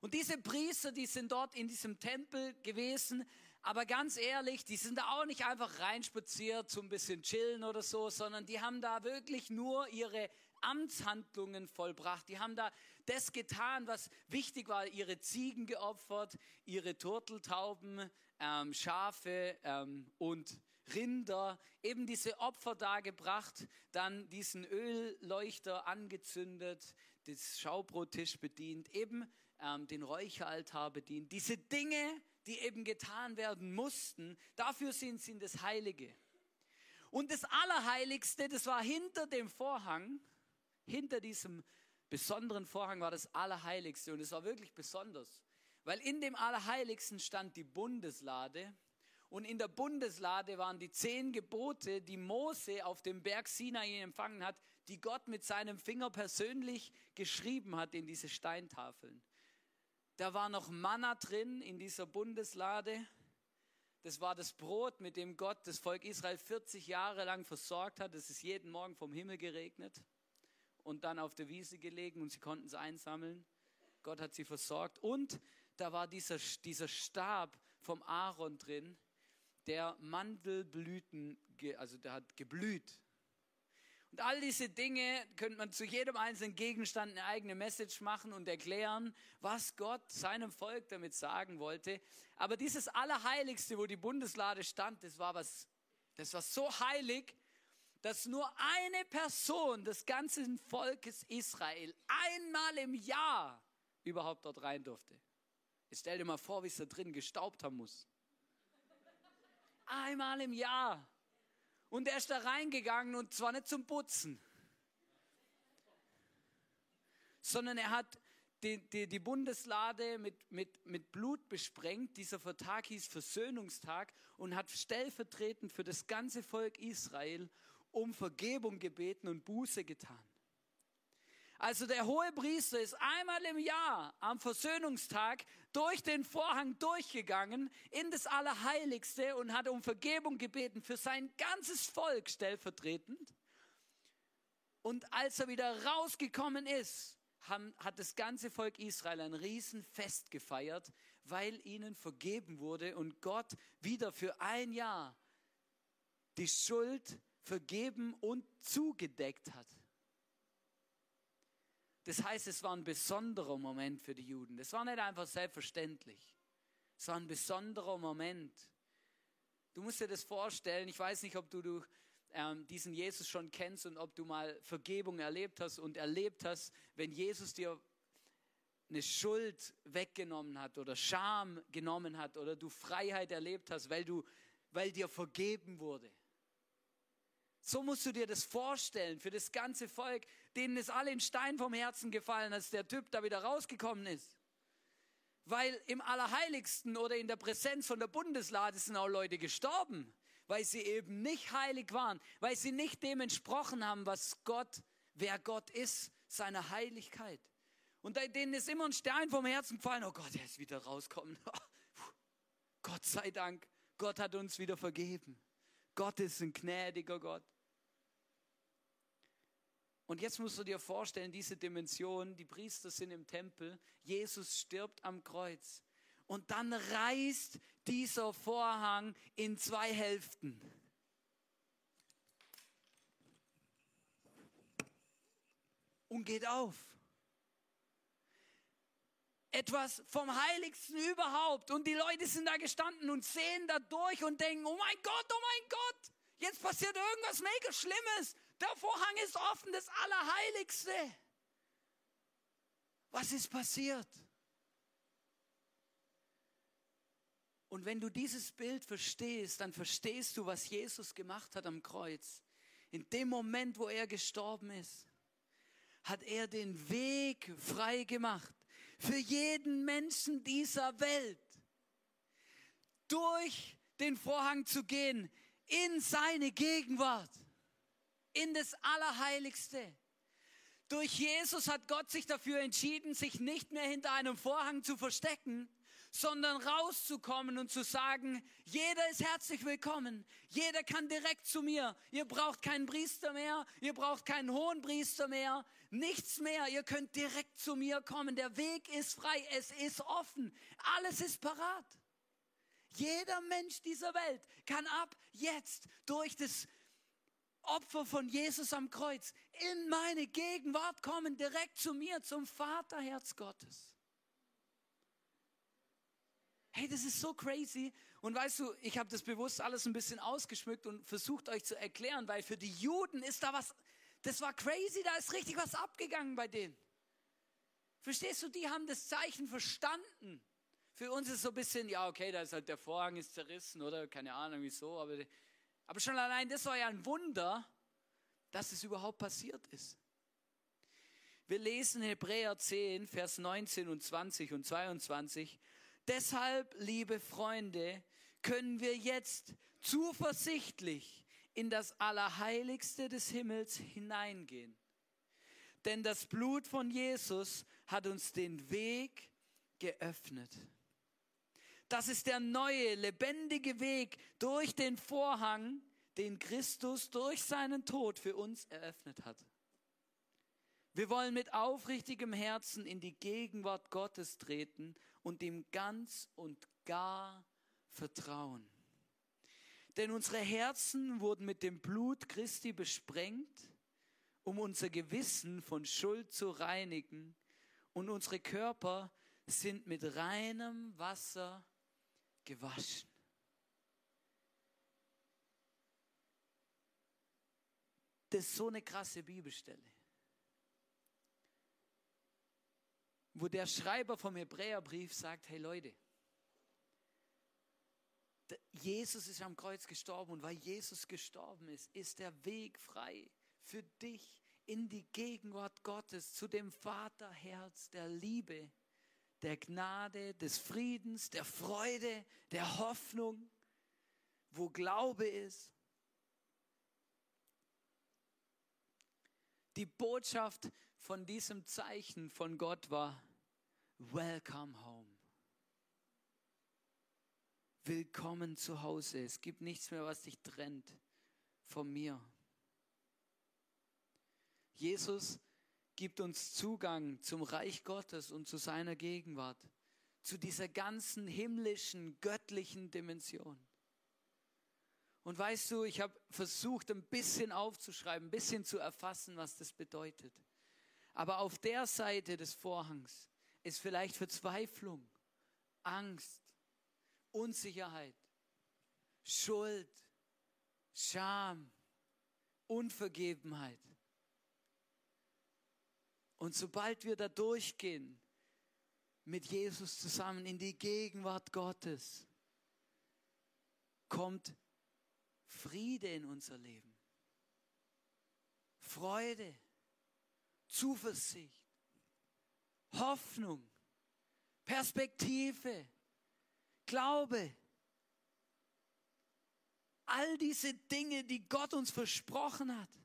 Und 0.00 0.14
diese 0.14 0.38
Priester, 0.38 0.92
die 0.92 1.06
sind 1.06 1.30
dort 1.30 1.54
in 1.54 1.68
diesem 1.68 2.00
Tempel 2.00 2.54
gewesen, 2.62 3.24
aber 3.62 3.84
ganz 3.84 4.16
ehrlich, 4.16 4.64
die 4.64 4.78
sind 4.78 4.96
da 4.96 5.10
auch 5.10 5.26
nicht 5.26 5.44
einfach 5.44 5.78
reinspaziert 5.80 6.70
zum 6.70 6.88
bisschen 6.88 7.22
chillen 7.22 7.62
oder 7.62 7.82
so, 7.82 8.08
sondern 8.08 8.46
die 8.46 8.60
haben 8.60 8.80
da 8.80 9.04
wirklich 9.04 9.50
nur 9.50 9.86
ihre 9.88 10.30
Amtshandlungen 10.62 11.68
vollbracht. 11.68 12.26
Die 12.28 12.38
haben 12.38 12.56
da 12.56 12.70
das 13.10 13.32
getan, 13.32 13.86
was 13.88 14.08
wichtig 14.28 14.68
war, 14.68 14.86
ihre 14.86 15.18
Ziegen 15.18 15.66
geopfert, 15.66 16.38
ihre 16.64 16.96
Turteltauben, 16.96 18.08
ähm, 18.38 18.72
Schafe 18.72 19.58
ähm, 19.64 20.06
und 20.18 20.60
Rinder, 20.94 21.58
eben 21.82 22.06
diese 22.06 22.38
Opfer 22.38 22.74
dargebracht, 22.74 23.66
dann 23.90 24.28
diesen 24.28 24.64
Ölleuchter 24.64 25.86
angezündet, 25.86 26.94
das 27.24 27.58
Schaubrottisch 27.60 28.38
bedient, 28.38 28.94
eben 28.94 29.30
ähm, 29.60 29.86
den 29.88 30.02
Räucheraltar 30.02 30.90
bedient. 30.92 31.32
Diese 31.32 31.58
Dinge, 31.58 32.22
die 32.46 32.60
eben 32.60 32.84
getan 32.84 33.36
werden 33.36 33.74
mussten, 33.74 34.38
dafür 34.54 34.92
sind 34.92 35.20
sie 35.20 35.32
in 35.32 35.40
das 35.40 35.62
Heilige. 35.62 36.14
Und 37.10 37.32
das 37.32 37.44
Allerheiligste, 37.44 38.48
das 38.48 38.66
war 38.66 38.82
hinter 38.82 39.26
dem 39.26 39.48
Vorhang, 39.48 40.20
hinter 40.86 41.20
diesem 41.20 41.64
besonderen 42.10 42.66
Vorhang 42.66 43.00
war 43.00 43.12
das 43.12 43.32
Allerheiligste 43.34 44.12
und 44.12 44.20
es 44.20 44.32
war 44.32 44.44
wirklich 44.44 44.74
besonders. 44.74 45.40
Weil 45.84 46.00
in 46.00 46.20
dem 46.20 46.34
Allerheiligsten 46.34 47.18
stand 47.18 47.56
die 47.56 47.64
Bundeslade 47.64 48.74
und 49.30 49.44
in 49.44 49.58
der 49.58 49.68
Bundeslade 49.68 50.58
waren 50.58 50.78
die 50.78 50.90
zehn 50.90 51.32
Gebote, 51.32 52.02
die 52.02 52.16
Mose 52.16 52.84
auf 52.84 53.00
dem 53.00 53.22
Berg 53.22 53.48
Sinai 53.48 54.00
empfangen 54.00 54.44
hat, 54.44 54.56
die 54.88 55.00
Gott 55.00 55.28
mit 55.28 55.44
seinem 55.44 55.78
Finger 55.78 56.10
persönlich 56.10 56.92
geschrieben 57.14 57.76
hat 57.76 57.94
in 57.94 58.06
diese 58.06 58.28
Steintafeln. 58.28 59.22
Da 60.16 60.34
war 60.34 60.48
noch 60.48 60.68
Manna 60.68 61.14
drin 61.14 61.62
in 61.62 61.78
dieser 61.78 62.06
Bundeslade. 62.06 63.06
Das 64.02 64.20
war 64.20 64.34
das 64.34 64.52
Brot, 64.52 65.00
mit 65.00 65.16
dem 65.16 65.36
Gott 65.36 65.66
das 65.66 65.78
Volk 65.78 66.04
Israel 66.04 66.36
40 66.36 66.88
Jahre 66.88 67.24
lang 67.24 67.44
versorgt 67.44 68.00
hat. 68.00 68.14
Es 68.14 68.28
ist 68.28 68.42
jeden 68.42 68.70
Morgen 68.70 68.96
vom 68.96 69.12
Himmel 69.12 69.38
geregnet 69.38 70.02
und 70.90 71.04
dann 71.04 71.20
auf 71.20 71.36
der 71.36 71.48
Wiese 71.48 71.78
gelegen 71.78 72.20
und 72.20 72.32
sie 72.32 72.40
konnten 72.40 72.66
es 72.66 72.74
einsammeln. 72.74 73.44
Gott 74.02 74.20
hat 74.20 74.34
sie 74.34 74.44
versorgt. 74.44 74.98
Und 74.98 75.40
da 75.76 75.92
war 75.92 76.08
dieser, 76.08 76.36
dieser 76.64 76.88
Stab 76.88 77.56
vom 77.78 78.02
Aaron 78.02 78.58
drin, 78.58 78.98
der 79.68 79.96
Mandelblüten, 80.00 81.38
also 81.78 81.96
der 81.96 82.14
hat 82.14 82.36
geblüht. 82.36 83.00
Und 84.10 84.20
all 84.20 84.40
diese 84.40 84.68
Dinge 84.68 85.24
könnte 85.36 85.56
man 85.56 85.70
zu 85.70 85.84
jedem 85.84 86.16
einzelnen 86.16 86.56
Gegenstand 86.56 87.12
eine 87.12 87.24
eigene 87.26 87.54
Message 87.54 88.00
machen 88.00 88.32
und 88.32 88.48
erklären, 88.48 89.14
was 89.38 89.76
Gott 89.76 90.10
seinem 90.10 90.50
Volk 90.50 90.88
damit 90.88 91.14
sagen 91.14 91.60
wollte. 91.60 92.00
Aber 92.34 92.56
dieses 92.56 92.88
Allerheiligste, 92.88 93.78
wo 93.78 93.86
die 93.86 93.96
Bundeslade 93.96 94.64
stand, 94.64 95.04
das 95.04 95.20
war 95.20 95.34
was, 95.34 95.68
das 96.16 96.34
war 96.34 96.42
so 96.42 96.68
heilig, 96.80 97.36
dass 98.02 98.26
nur 98.26 98.50
eine 98.56 99.04
Person 99.06 99.84
des 99.84 100.06
ganzen 100.06 100.58
Volkes 100.58 101.24
Israel 101.24 101.94
einmal 102.06 102.78
im 102.78 102.94
Jahr 102.94 103.62
überhaupt 104.04 104.44
dort 104.44 104.62
rein 104.62 104.82
durfte. 104.82 105.18
Ich 105.90 105.98
stell 105.98 106.18
dir 106.18 106.24
mal 106.24 106.38
vor, 106.38 106.62
wie 106.62 106.68
es 106.68 106.76
da 106.76 106.84
drin 106.84 107.12
gestaubt 107.12 107.62
haben 107.62 107.76
muss. 107.76 108.08
Einmal 109.86 110.40
im 110.40 110.52
Jahr. 110.52 111.06
Und 111.88 112.06
er 112.06 112.16
ist 112.16 112.30
da 112.30 112.38
reingegangen 112.38 113.16
und 113.16 113.34
zwar 113.34 113.50
nicht 113.52 113.66
zum 113.66 113.84
Putzen, 113.84 114.40
sondern 117.40 117.78
er 117.78 117.90
hat 117.90 118.20
die, 118.62 118.78
die, 118.90 119.06
die 119.06 119.18
Bundeslade 119.18 120.18
mit, 120.18 120.52
mit, 120.52 120.86
mit 120.86 121.10
Blut 121.10 121.48
besprengt. 121.48 122.16
Dieser 122.16 122.40
Tag 122.56 122.86
hieß 122.86 123.06
Versöhnungstag 123.06 124.12
und 124.36 124.54
hat 124.54 124.70
stellvertretend 124.70 125.72
für 125.72 125.82
das 125.82 126.06
ganze 126.06 126.42
Volk 126.42 126.78
Israel 126.78 127.50
um 127.92 128.14
Vergebung 128.14 128.78
gebeten 128.78 129.28
und 129.28 129.44
Buße 129.44 129.84
getan. 129.84 130.24
Also 131.58 131.86
der 131.86 132.06
hohe 132.06 132.32
Priester 132.32 132.80
ist 132.80 132.94
einmal 132.94 133.44
im 133.44 133.58
Jahr 133.58 134.14
am 134.20 134.40
Versöhnungstag 134.40 135.44
durch 135.74 136.02
den 136.02 136.24
Vorhang 136.24 136.78
durchgegangen 136.78 137.70
in 137.90 138.10
das 138.10 138.26
Allerheiligste 138.26 139.36
und 139.36 139.52
hat 139.52 139.68
um 139.68 139.82
Vergebung 139.82 140.38
gebeten 140.38 140.80
für 140.80 140.96
sein 140.96 141.30
ganzes 141.36 141.86
Volk 141.86 142.30
stellvertretend. 142.30 143.34
Und 144.80 145.12
als 145.12 145.38
er 145.38 145.48
wieder 145.48 145.84
rausgekommen 145.84 146.64
ist, 146.64 147.18
hat 147.40 147.98
das 147.98 148.14
ganze 148.14 148.50
Volk 148.50 148.78
Israel 148.78 149.20
ein 149.20 149.34
Riesenfest 149.34 150.30
gefeiert, 150.30 150.90
weil 151.24 151.60
ihnen 151.66 151.94
vergeben 151.94 152.58
wurde 152.58 152.96
und 152.96 153.20
Gott 153.20 153.54
wieder 153.80 154.12
für 154.12 154.40
ein 154.40 154.72
Jahr 154.72 155.14
die 156.38 156.48
Schuld 156.48 157.20
vergeben 157.42 158.14
und 158.14 158.44
zugedeckt 158.60 159.52
hat. 159.54 159.66
Das 162.04 162.22
heißt, 162.22 162.46
es 162.48 162.62
war 162.62 162.74
ein 162.74 162.84
besonderer 162.84 163.58
Moment 163.58 164.00
für 164.00 164.14
die 164.14 164.26
Juden. 164.26 164.56
Das 164.56 164.72
war 164.72 164.84
nicht 164.84 164.98
einfach 164.98 165.26
selbstverständlich. 165.26 166.34
Es 166.96 167.08
war 167.08 167.16
ein 167.16 167.26
besonderer 167.26 167.98
Moment. 167.98 168.52
Du 169.74 169.82
musst 169.82 170.00
dir 170.00 170.08
das 170.08 170.24
vorstellen. 170.24 170.88
Ich 170.88 170.98
weiß 170.98 171.22
nicht, 171.22 171.36
ob 171.36 171.50
du, 171.50 171.62
du 171.62 171.84
ähm, 172.32 172.66
diesen 172.66 172.92
Jesus 172.92 173.28
schon 173.28 173.50
kennst 173.50 173.86
und 173.86 173.96
ob 173.96 174.14
du 174.14 174.24
mal 174.24 174.58
Vergebung 174.62 175.18
erlebt 175.18 175.60
hast 175.60 175.78
und 175.78 175.96
erlebt 175.96 176.44
hast, 176.44 176.72
wenn 176.96 177.12
Jesus 177.12 177.54
dir 177.54 177.80
eine 178.88 179.02
Schuld 179.02 179.74
weggenommen 179.84 180.58
hat 180.58 180.76
oder 180.78 180.96
Scham 180.96 181.62
genommen 181.70 182.18
hat 182.18 182.36
oder 182.36 182.56
du 182.56 182.68
Freiheit 182.68 183.30
erlebt 183.30 183.70
hast, 183.70 183.88
weil, 183.88 184.04
du, 184.04 184.24
weil 184.72 184.90
dir 184.90 185.08
vergeben 185.08 185.78
wurde. 185.78 186.10
So 187.70 187.84
musst 187.84 188.04
du 188.04 188.10
dir 188.10 188.26
das 188.26 188.42
vorstellen 188.42 189.20
für 189.20 189.30
das 189.30 189.52
ganze 189.52 189.88
Volk, 189.88 190.26
denen 190.56 190.76
ist 190.76 190.90
alle 190.90 191.12
in 191.12 191.20
Stein 191.20 191.56
vom 191.56 191.72
Herzen 191.72 192.10
gefallen, 192.10 192.52
als 192.52 192.70
der 192.70 192.88
Typ 192.88 193.08
da 193.12 193.22
wieder 193.22 193.44
rausgekommen 193.44 194.08
ist. 194.08 194.36
Weil 195.44 195.80
im 195.86 196.00
Allerheiligsten 196.00 196.96
oder 196.96 197.16
in 197.16 197.28
der 197.28 197.36
Präsenz 197.36 197.86
von 197.86 198.00
der 198.00 198.08
Bundeslade 198.08 198.76
sind 198.76 198.96
auch 198.96 199.06
Leute 199.06 199.38
gestorben, 199.38 200.12
weil 200.48 200.64
sie 200.64 200.80
eben 200.80 201.22
nicht 201.22 201.52
heilig 201.52 201.92
waren, 201.92 202.20
weil 202.40 202.56
sie 202.56 202.72
nicht 202.72 203.04
dem 203.04 203.20
entsprochen 203.20 203.86
haben, 203.86 204.04
was 204.04 204.42
Gott, 204.42 204.82
wer 205.14 205.38
Gott 205.38 205.70
ist, 205.70 206.10
seiner 206.26 206.70
Heiligkeit. 206.70 207.40
Und 208.00 208.16
denen 208.34 208.52
ist 208.52 208.68
immer 208.68 208.86
ein 208.86 208.92
Stein 208.92 209.30
vom 209.30 209.46
Herzen 209.46 209.76
gefallen. 209.76 210.02
Oh 210.02 210.12
Gott, 210.12 210.34
er 210.34 210.44
ist 210.44 210.58
wieder 210.58 210.78
rausgekommen. 210.78 211.38
Gott 212.82 213.04
sei 213.04 213.30
Dank, 213.30 213.64
Gott 213.96 214.18
hat 214.18 214.34
uns 214.34 214.58
wieder 214.58 214.76
vergeben. 214.76 215.40
Gott 215.94 216.18
ist 216.18 216.40
ein 216.40 216.52
gnädiger 216.52 217.20
Gott. 217.20 217.44
Und 220.10 220.20
jetzt 220.20 220.40
musst 220.40 220.58
du 220.58 220.64
dir 220.64 220.80
vorstellen, 220.80 221.30
diese 221.30 221.56
Dimension, 221.56 222.34
die 222.34 222.44
Priester 222.44 222.90
sind 222.90 223.12
im 223.12 223.28
Tempel, 223.28 223.78
Jesus 224.02 224.58
stirbt 224.58 225.04
am 225.04 225.22
Kreuz. 225.22 225.84
Und 226.26 226.50
dann 226.50 226.72
reißt 226.72 227.60
dieser 227.86 228.32
Vorhang 228.32 229.14
in 229.36 229.56
zwei 229.56 229.94
Hälften. 229.94 230.60
Und 236.08 236.24
geht 236.24 236.44
auf. 236.44 236.74
Etwas 239.52 240.02
vom 240.08 240.28
Heiligsten 240.28 240.96
überhaupt. 241.08 241.70
Und 241.70 241.86
die 241.86 241.94
Leute 241.94 242.26
sind 242.26 242.46
da 242.46 242.56
gestanden 242.56 243.10
und 243.10 243.24
sehen 243.24 243.68
da 243.68 243.78
durch 243.78 244.24
und 244.24 244.40
denken, 244.40 244.66
oh 244.66 244.76
mein 244.76 244.96
Gott, 245.04 245.26
oh 245.32 245.40
mein 245.40 245.68
Gott, 245.68 246.12
jetzt 246.40 246.60
passiert 246.60 246.96
irgendwas 246.96 247.40
mega 247.40 247.72
Schlimmes. 247.72 248.34
Der 248.60 248.76
Vorhang 248.76 249.16
ist 249.24 249.36
offen, 249.36 249.72
das 249.72 249.88
Allerheiligste. 249.88 251.14
Was 253.10 253.32
ist 253.32 253.48
passiert? 253.48 254.08
Und 257.68 257.84
wenn 257.84 258.00
du 258.00 258.10
dieses 258.10 258.52
Bild 258.52 258.84
verstehst, 258.84 259.60
dann 259.60 259.72
verstehst 259.72 260.36
du, 260.36 260.44
was 260.44 260.68
Jesus 260.68 261.14
gemacht 261.14 261.54
hat 261.54 261.66
am 261.66 261.82
Kreuz. 261.82 262.42
In 262.90 263.08
dem 263.10 263.28
Moment, 263.28 263.78
wo 263.78 263.88
er 263.88 264.06
gestorben 264.06 264.70
ist, 264.70 265.06
hat 266.02 266.22
er 266.24 266.48
den 266.48 266.88
Weg 266.88 267.52
frei 267.58 268.04
gemacht 268.04 268.52
für 268.98 269.16
jeden 269.16 269.84
Menschen 269.84 270.44
dieser 270.44 270.98
Welt, 271.00 271.38
durch 273.08 273.76
den 273.98 274.16
Vorhang 274.16 274.66
zu 274.66 274.84
gehen 274.84 275.30
in 275.66 276.00
seine 276.00 276.52
Gegenwart 276.52 277.39
in 278.32 278.54
das 278.54 278.74
Allerheiligste. 278.82 279.94
Durch 280.88 281.18
Jesus 281.18 281.68
hat 281.68 281.86
Gott 281.86 282.10
sich 282.10 282.26
dafür 282.26 282.60
entschieden, 282.60 283.14
sich 283.14 283.38
nicht 283.38 283.70
mehr 283.70 283.84
hinter 283.84 284.12
einem 284.12 284.36
Vorhang 284.36 284.82
zu 284.82 284.96
verstecken, 284.96 285.68
sondern 286.10 286.60
rauszukommen 286.60 287.58
und 287.58 287.70
zu 287.70 287.84
sagen, 287.84 288.42
jeder 288.64 289.08
ist 289.10 289.22
herzlich 289.22 289.64
willkommen, 289.64 290.24
jeder 290.48 290.82
kann 290.82 291.08
direkt 291.08 291.46
zu 291.46 291.62
mir, 291.62 291.96
ihr 292.10 292.24
braucht 292.24 292.62
keinen 292.62 292.86
Priester 292.86 293.32
mehr, 293.32 293.64
ihr 293.80 293.94
braucht 293.94 294.26
keinen 294.26 294.50
hohen 294.50 294.82
Priester 294.82 295.28
mehr, 295.28 295.64
nichts 295.90 296.38
mehr, 296.38 296.68
ihr 296.68 296.82
könnt 296.82 297.14
direkt 297.14 297.60
zu 297.60 297.76
mir 297.76 298.00
kommen, 298.02 298.34
der 298.34 298.56
Weg 298.56 298.88
ist 298.96 299.14
frei, 299.14 299.46
es 299.56 299.70
ist 299.70 300.00
offen, 300.00 300.52
alles 300.96 301.20
ist 301.20 301.40
parat. 301.40 301.86
Jeder 302.92 303.40
Mensch 303.42 303.80
dieser 303.82 304.12
Welt 304.12 304.42
kann 304.66 304.84
ab 305.00 305.14
jetzt 305.32 305.88
durch 306.06 306.34
das 306.36 306.66
Opfer 307.76 308.04
von 308.04 308.28
Jesus 308.28 308.72
am 308.72 308.90
Kreuz 308.90 309.32
in 309.52 309.88
meine 309.88 310.26
Gegenwart 310.26 311.02
kommen, 311.02 311.36
direkt 311.36 311.78
zu 311.78 311.94
mir, 311.94 312.20
zum 312.22 312.46
Vaterherz 312.46 313.36
Gottes. 313.36 313.96
Hey, 316.72 316.88
das 316.88 317.04
ist 317.04 317.20
so 317.20 317.34
crazy. 317.34 317.92
Und 318.20 318.34
weißt 318.34 318.60
du, 318.60 318.72
ich 318.82 318.98
habe 318.98 319.08
das 319.08 319.22
bewusst 319.22 319.60
alles 319.60 319.86
ein 319.86 319.92
bisschen 319.92 320.18
ausgeschmückt 320.18 320.86
und 320.86 321.04
versucht 321.06 321.48
euch 321.48 321.64
zu 321.64 321.76
erklären, 321.76 322.28
weil 322.28 322.42
für 322.42 322.56
die 322.56 322.72
Juden 322.72 323.22
ist 323.22 323.42
da 323.42 323.52
was, 323.52 323.74
das 324.22 324.40
war 324.40 324.52
crazy, 324.52 325.02
da 325.02 325.16
ist 325.16 325.32
richtig 325.32 325.56
was 325.56 325.74
abgegangen 325.74 326.36
bei 326.36 326.48
denen. 326.48 326.76
Verstehst 328.00 328.42
du, 328.42 328.48
die 328.48 328.68
haben 328.68 328.86
das 328.86 329.08
Zeichen 329.08 329.48
verstanden. 329.48 330.40
Für 330.92 331.12
uns 331.12 331.28
ist 331.28 331.42
so 331.42 331.48
ein 331.48 331.54
bisschen, 331.54 331.88
ja, 331.88 332.08
okay, 332.08 332.30
da 332.30 332.42
ist 332.42 332.52
halt 332.52 332.68
der 332.68 332.76
Vorhang 332.76 333.16
ist 333.16 333.34
zerrissen 333.34 333.82
oder 333.82 334.06
keine 334.06 334.34
Ahnung 334.34 334.62
wieso, 334.62 334.98
aber 334.98 335.16
aber 335.90 335.98
schon 335.98 336.16
allein 336.16 336.48
das 336.48 336.64
war 336.66 336.78
ja 336.78 336.86
ein 336.86 337.04
Wunder, 337.04 337.68
dass 338.52 338.70
es 338.70 338.84
überhaupt 338.84 339.18
passiert 339.18 339.66
ist. 339.72 339.98
Wir 341.48 341.58
lesen 341.58 342.00
Hebräer 342.00 342.56
10, 342.56 343.08
Vers 343.08 343.38
19 343.38 343.88
und 343.88 344.00
20 344.00 344.52
und 344.52 344.64
22. 344.64 345.58
Deshalb, 346.06 346.72
liebe 346.78 347.18
Freunde, 347.18 348.04
können 348.40 348.78
wir 348.78 348.96
jetzt 348.96 349.52
zuversichtlich 349.80 351.24
in 351.54 351.70
das 351.70 351.98
Allerheiligste 351.98 353.08
des 353.08 353.28
Himmels 353.28 353.74
hineingehen. 353.76 354.76
Denn 355.84 356.04
das 356.04 356.24
Blut 356.24 356.68
von 356.68 356.88
Jesus 356.88 357.66
hat 357.88 358.06
uns 358.06 358.32
den 358.32 358.70
Weg 358.70 359.28
geöffnet. 359.80 360.56
Das 361.90 362.06
ist 362.06 362.28
der 362.28 362.38
neue, 362.38 362.94
lebendige 362.94 363.80
Weg 363.80 364.16
durch 364.38 364.76
den 364.76 364.96
Vorhang, 364.96 365.82
den 366.16 366.38
Christus 366.38 367.10
durch 367.10 367.42
seinen 367.42 367.84
Tod 367.84 368.20
für 368.20 368.36
uns 368.36 368.64
eröffnet 368.66 369.24
hat. 369.24 369.44
Wir 370.92 371.10
wollen 371.10 371.34
mit 371.34 371.52
aufrichtigem 371.52 372.32
Herzen 372.32 372.86
in 372.86 373.00
die 373.00 373.18
Gegenwart 373.18 373.90
Gottes 373.90 374.38
treten 374.38 374.94
und 375.24 375.42
ihm 375.42 375.68
ganz 375.72 376.28
und 376.36 376.68
gar 376.84 377.44
vertrauen. 377.88 378.70
Denn 379.96 380.12
unsere 380.12 380.38
Herzen 380.38 381.18
wurden 381.18 381.44
mit 381.44 381.64
dem 381.64 381.80
Blut 381.80 382.28
Christi 382.28 382.72
besprengt, 382.72 383.68
um 384.44 384.60
unser 384.60 384.90
Gewissen 384.90 385.60
von 385.60 385.84
Schuld 385.84 386.32
zu 386.32 386.50
reinigen. 386.50 387.34
Und 387.92 388.10
unsere 388.10 388.38
Körper 388.38 389.12
sind 389.46 389.88
mit 389.88 390.04
reinem 390.14 390.96
Wasser 390.96 391.64
gewaschen. 392.50 393.08
Das 398.28 398.44
ist 398.44 398.56
so 398.56 398.68
eine 398.68 398.82
krasse 398.82 399.22
Bibelstelle, 399.22 399.84
wo 403.34 403.46
der 403.46 403.66
Schreiber 403.66 404.16
vom 404.16 404.34
Hebräerbrief 404.34 405.14
sagt, 405.14 405.48
hey 405.48 405.58
Leute, 405.58 405.94
Jesus 408.72 409.28
ist 409.28 409.42
am 409.42 409.54
Kreuz 409.54 409.86
gestorben 409.86 410.32
und 410.32 410.42
weil 410.42 410.56
Jesus 410.56 411.06
gestorben 411.06 411.68
ist, 411.68 411.88
ist 411.94 412.18
der 412.18 412.32
Weg 412.44 412.80
frei 412.80 413.30
für 413.62 413.84
dich 414.02 414.42
in 414.66 414.88
die 414.88 415.04
Gegenwart 415.12 415.84
Gottes, 415.84 416.34
zu 416.34 416.48
dem 416.48 416.72
Vaterherz 416.72 417.90
der 417.90 418.08
Liebe, 418.08 418.72
der 419.42 419.56
Gnade, 419.56 420.34
des 420.34 420.58
Friedens, 420.58 421.30
der 421.30 421.44
Freude, 421.44 422.24
der 422.50 422.78
Hoffnung, 422.78 423.50
wo 424.50 424.68
Glaube 424.68 425.26
ist. 425.26 425.72
Die 429.76 429.86
Botschaft 429.86 430.70
von 430.98 431.24
diesem 431.24 431.64
Zeichen 431.66 432.30
von 432.30 432.58
Gott 432.58 432.90
war, 432.90 433.22
Welcome 433.98 434.82
home. 434.84 435.16
Willkommen 437.84 438.56
zu 438.56 438.82
Hause. 438.82 439.22
Es 439.24 439.40
gibt 439.40 439.60
nichts 439.60 439.90
mehr, 439.90 440.04
was 440.04 440.22
dich 440.22 440.38
trennt 440.40 440.96
von 441.64 441.90
mir. 441.90 442.20
Jesus 444.76 445.38
gibt 446.00 446.20
uns 446.20 446.54
Zugang 446.54 447.20
zum 447.20 447.42
Reich 447.42 447.84
Gottes 447.84 448.30
und 448.30 448.48
zu 448.48 448.56
seiner 448.56 448.96
Gegenwart, 448.96 449.58
zu 450.22 450.38
dieser 450.38 450.66
ganzen 450.66 451.26
himmlischen, 451.26 452.18
göttlichen 452.22 452.90
Dimension. 452.90 453.62
Und 455.24 455.36
weißt 455.36 455.70
du, 455.72 455.84
ich 455.84 456.00
habe 456.00 456.18
versucht, 456.30 456.90
ein 456.90 457.02
bisschen 457.02 457.52
aufzuschreiben, 457.52 458.28
ein 458.28 458.30
bisschen 458.30 458.64
zu 458.64 458.78
erfassen, 458.78 459.36
was 459.36 459.56
das 459.56 459.74
bedeutet. 459.74 460.32
Aber 461.12 461.40
auf 461.40 461.58
der 461.58 461.86
Seite 461.86 462.38
des 462.38 462.54
Vorhangs 462.54 463.28
ist 463.62 463.78
vielleicht 463.78 464.16
Verzweiflung, 464.16 465.06
Angst, 465.82 466.42
Unsicherheit, 467.30 468.16
Schuld, 469.22 469.92
Scham, 470.94 471.70
Unvergebenheit. 472.68 473.89
Und 476.40 476.54
sobald 476.54 477.04
wir 477.04 477.16
da 477.16 477.28
durchgehen, 477.28 478.18
mit 479.26 479.44
Jesus 479.46 479.98
zusammen 479.98 480.46
in 480.46 480.58
die 480.58 480.76
Gegenwart 480.76 481.52
Gottes, 481.52 482.26
kommt 484.08 484.54
Friede 485.44 486.08
in 486.08 486.24
unser 486.24 486.56
Leben. 486.56 486.94
Freude, 488.78 489.54
Zuversicht, 490.66 491.62
Hoffnung, 492.94 493.62
Perspektive, 494.64 495.90
Glaube. 496.86 497.54
All 500.06 500.38
diese 500.38 500.72
Dinge, 500.72 501.22
die 501.22 501.46
Gott 501.46 501.74
uns 501.74 501.90
versprochen 501.90 502.74
hat. 502.74 502.99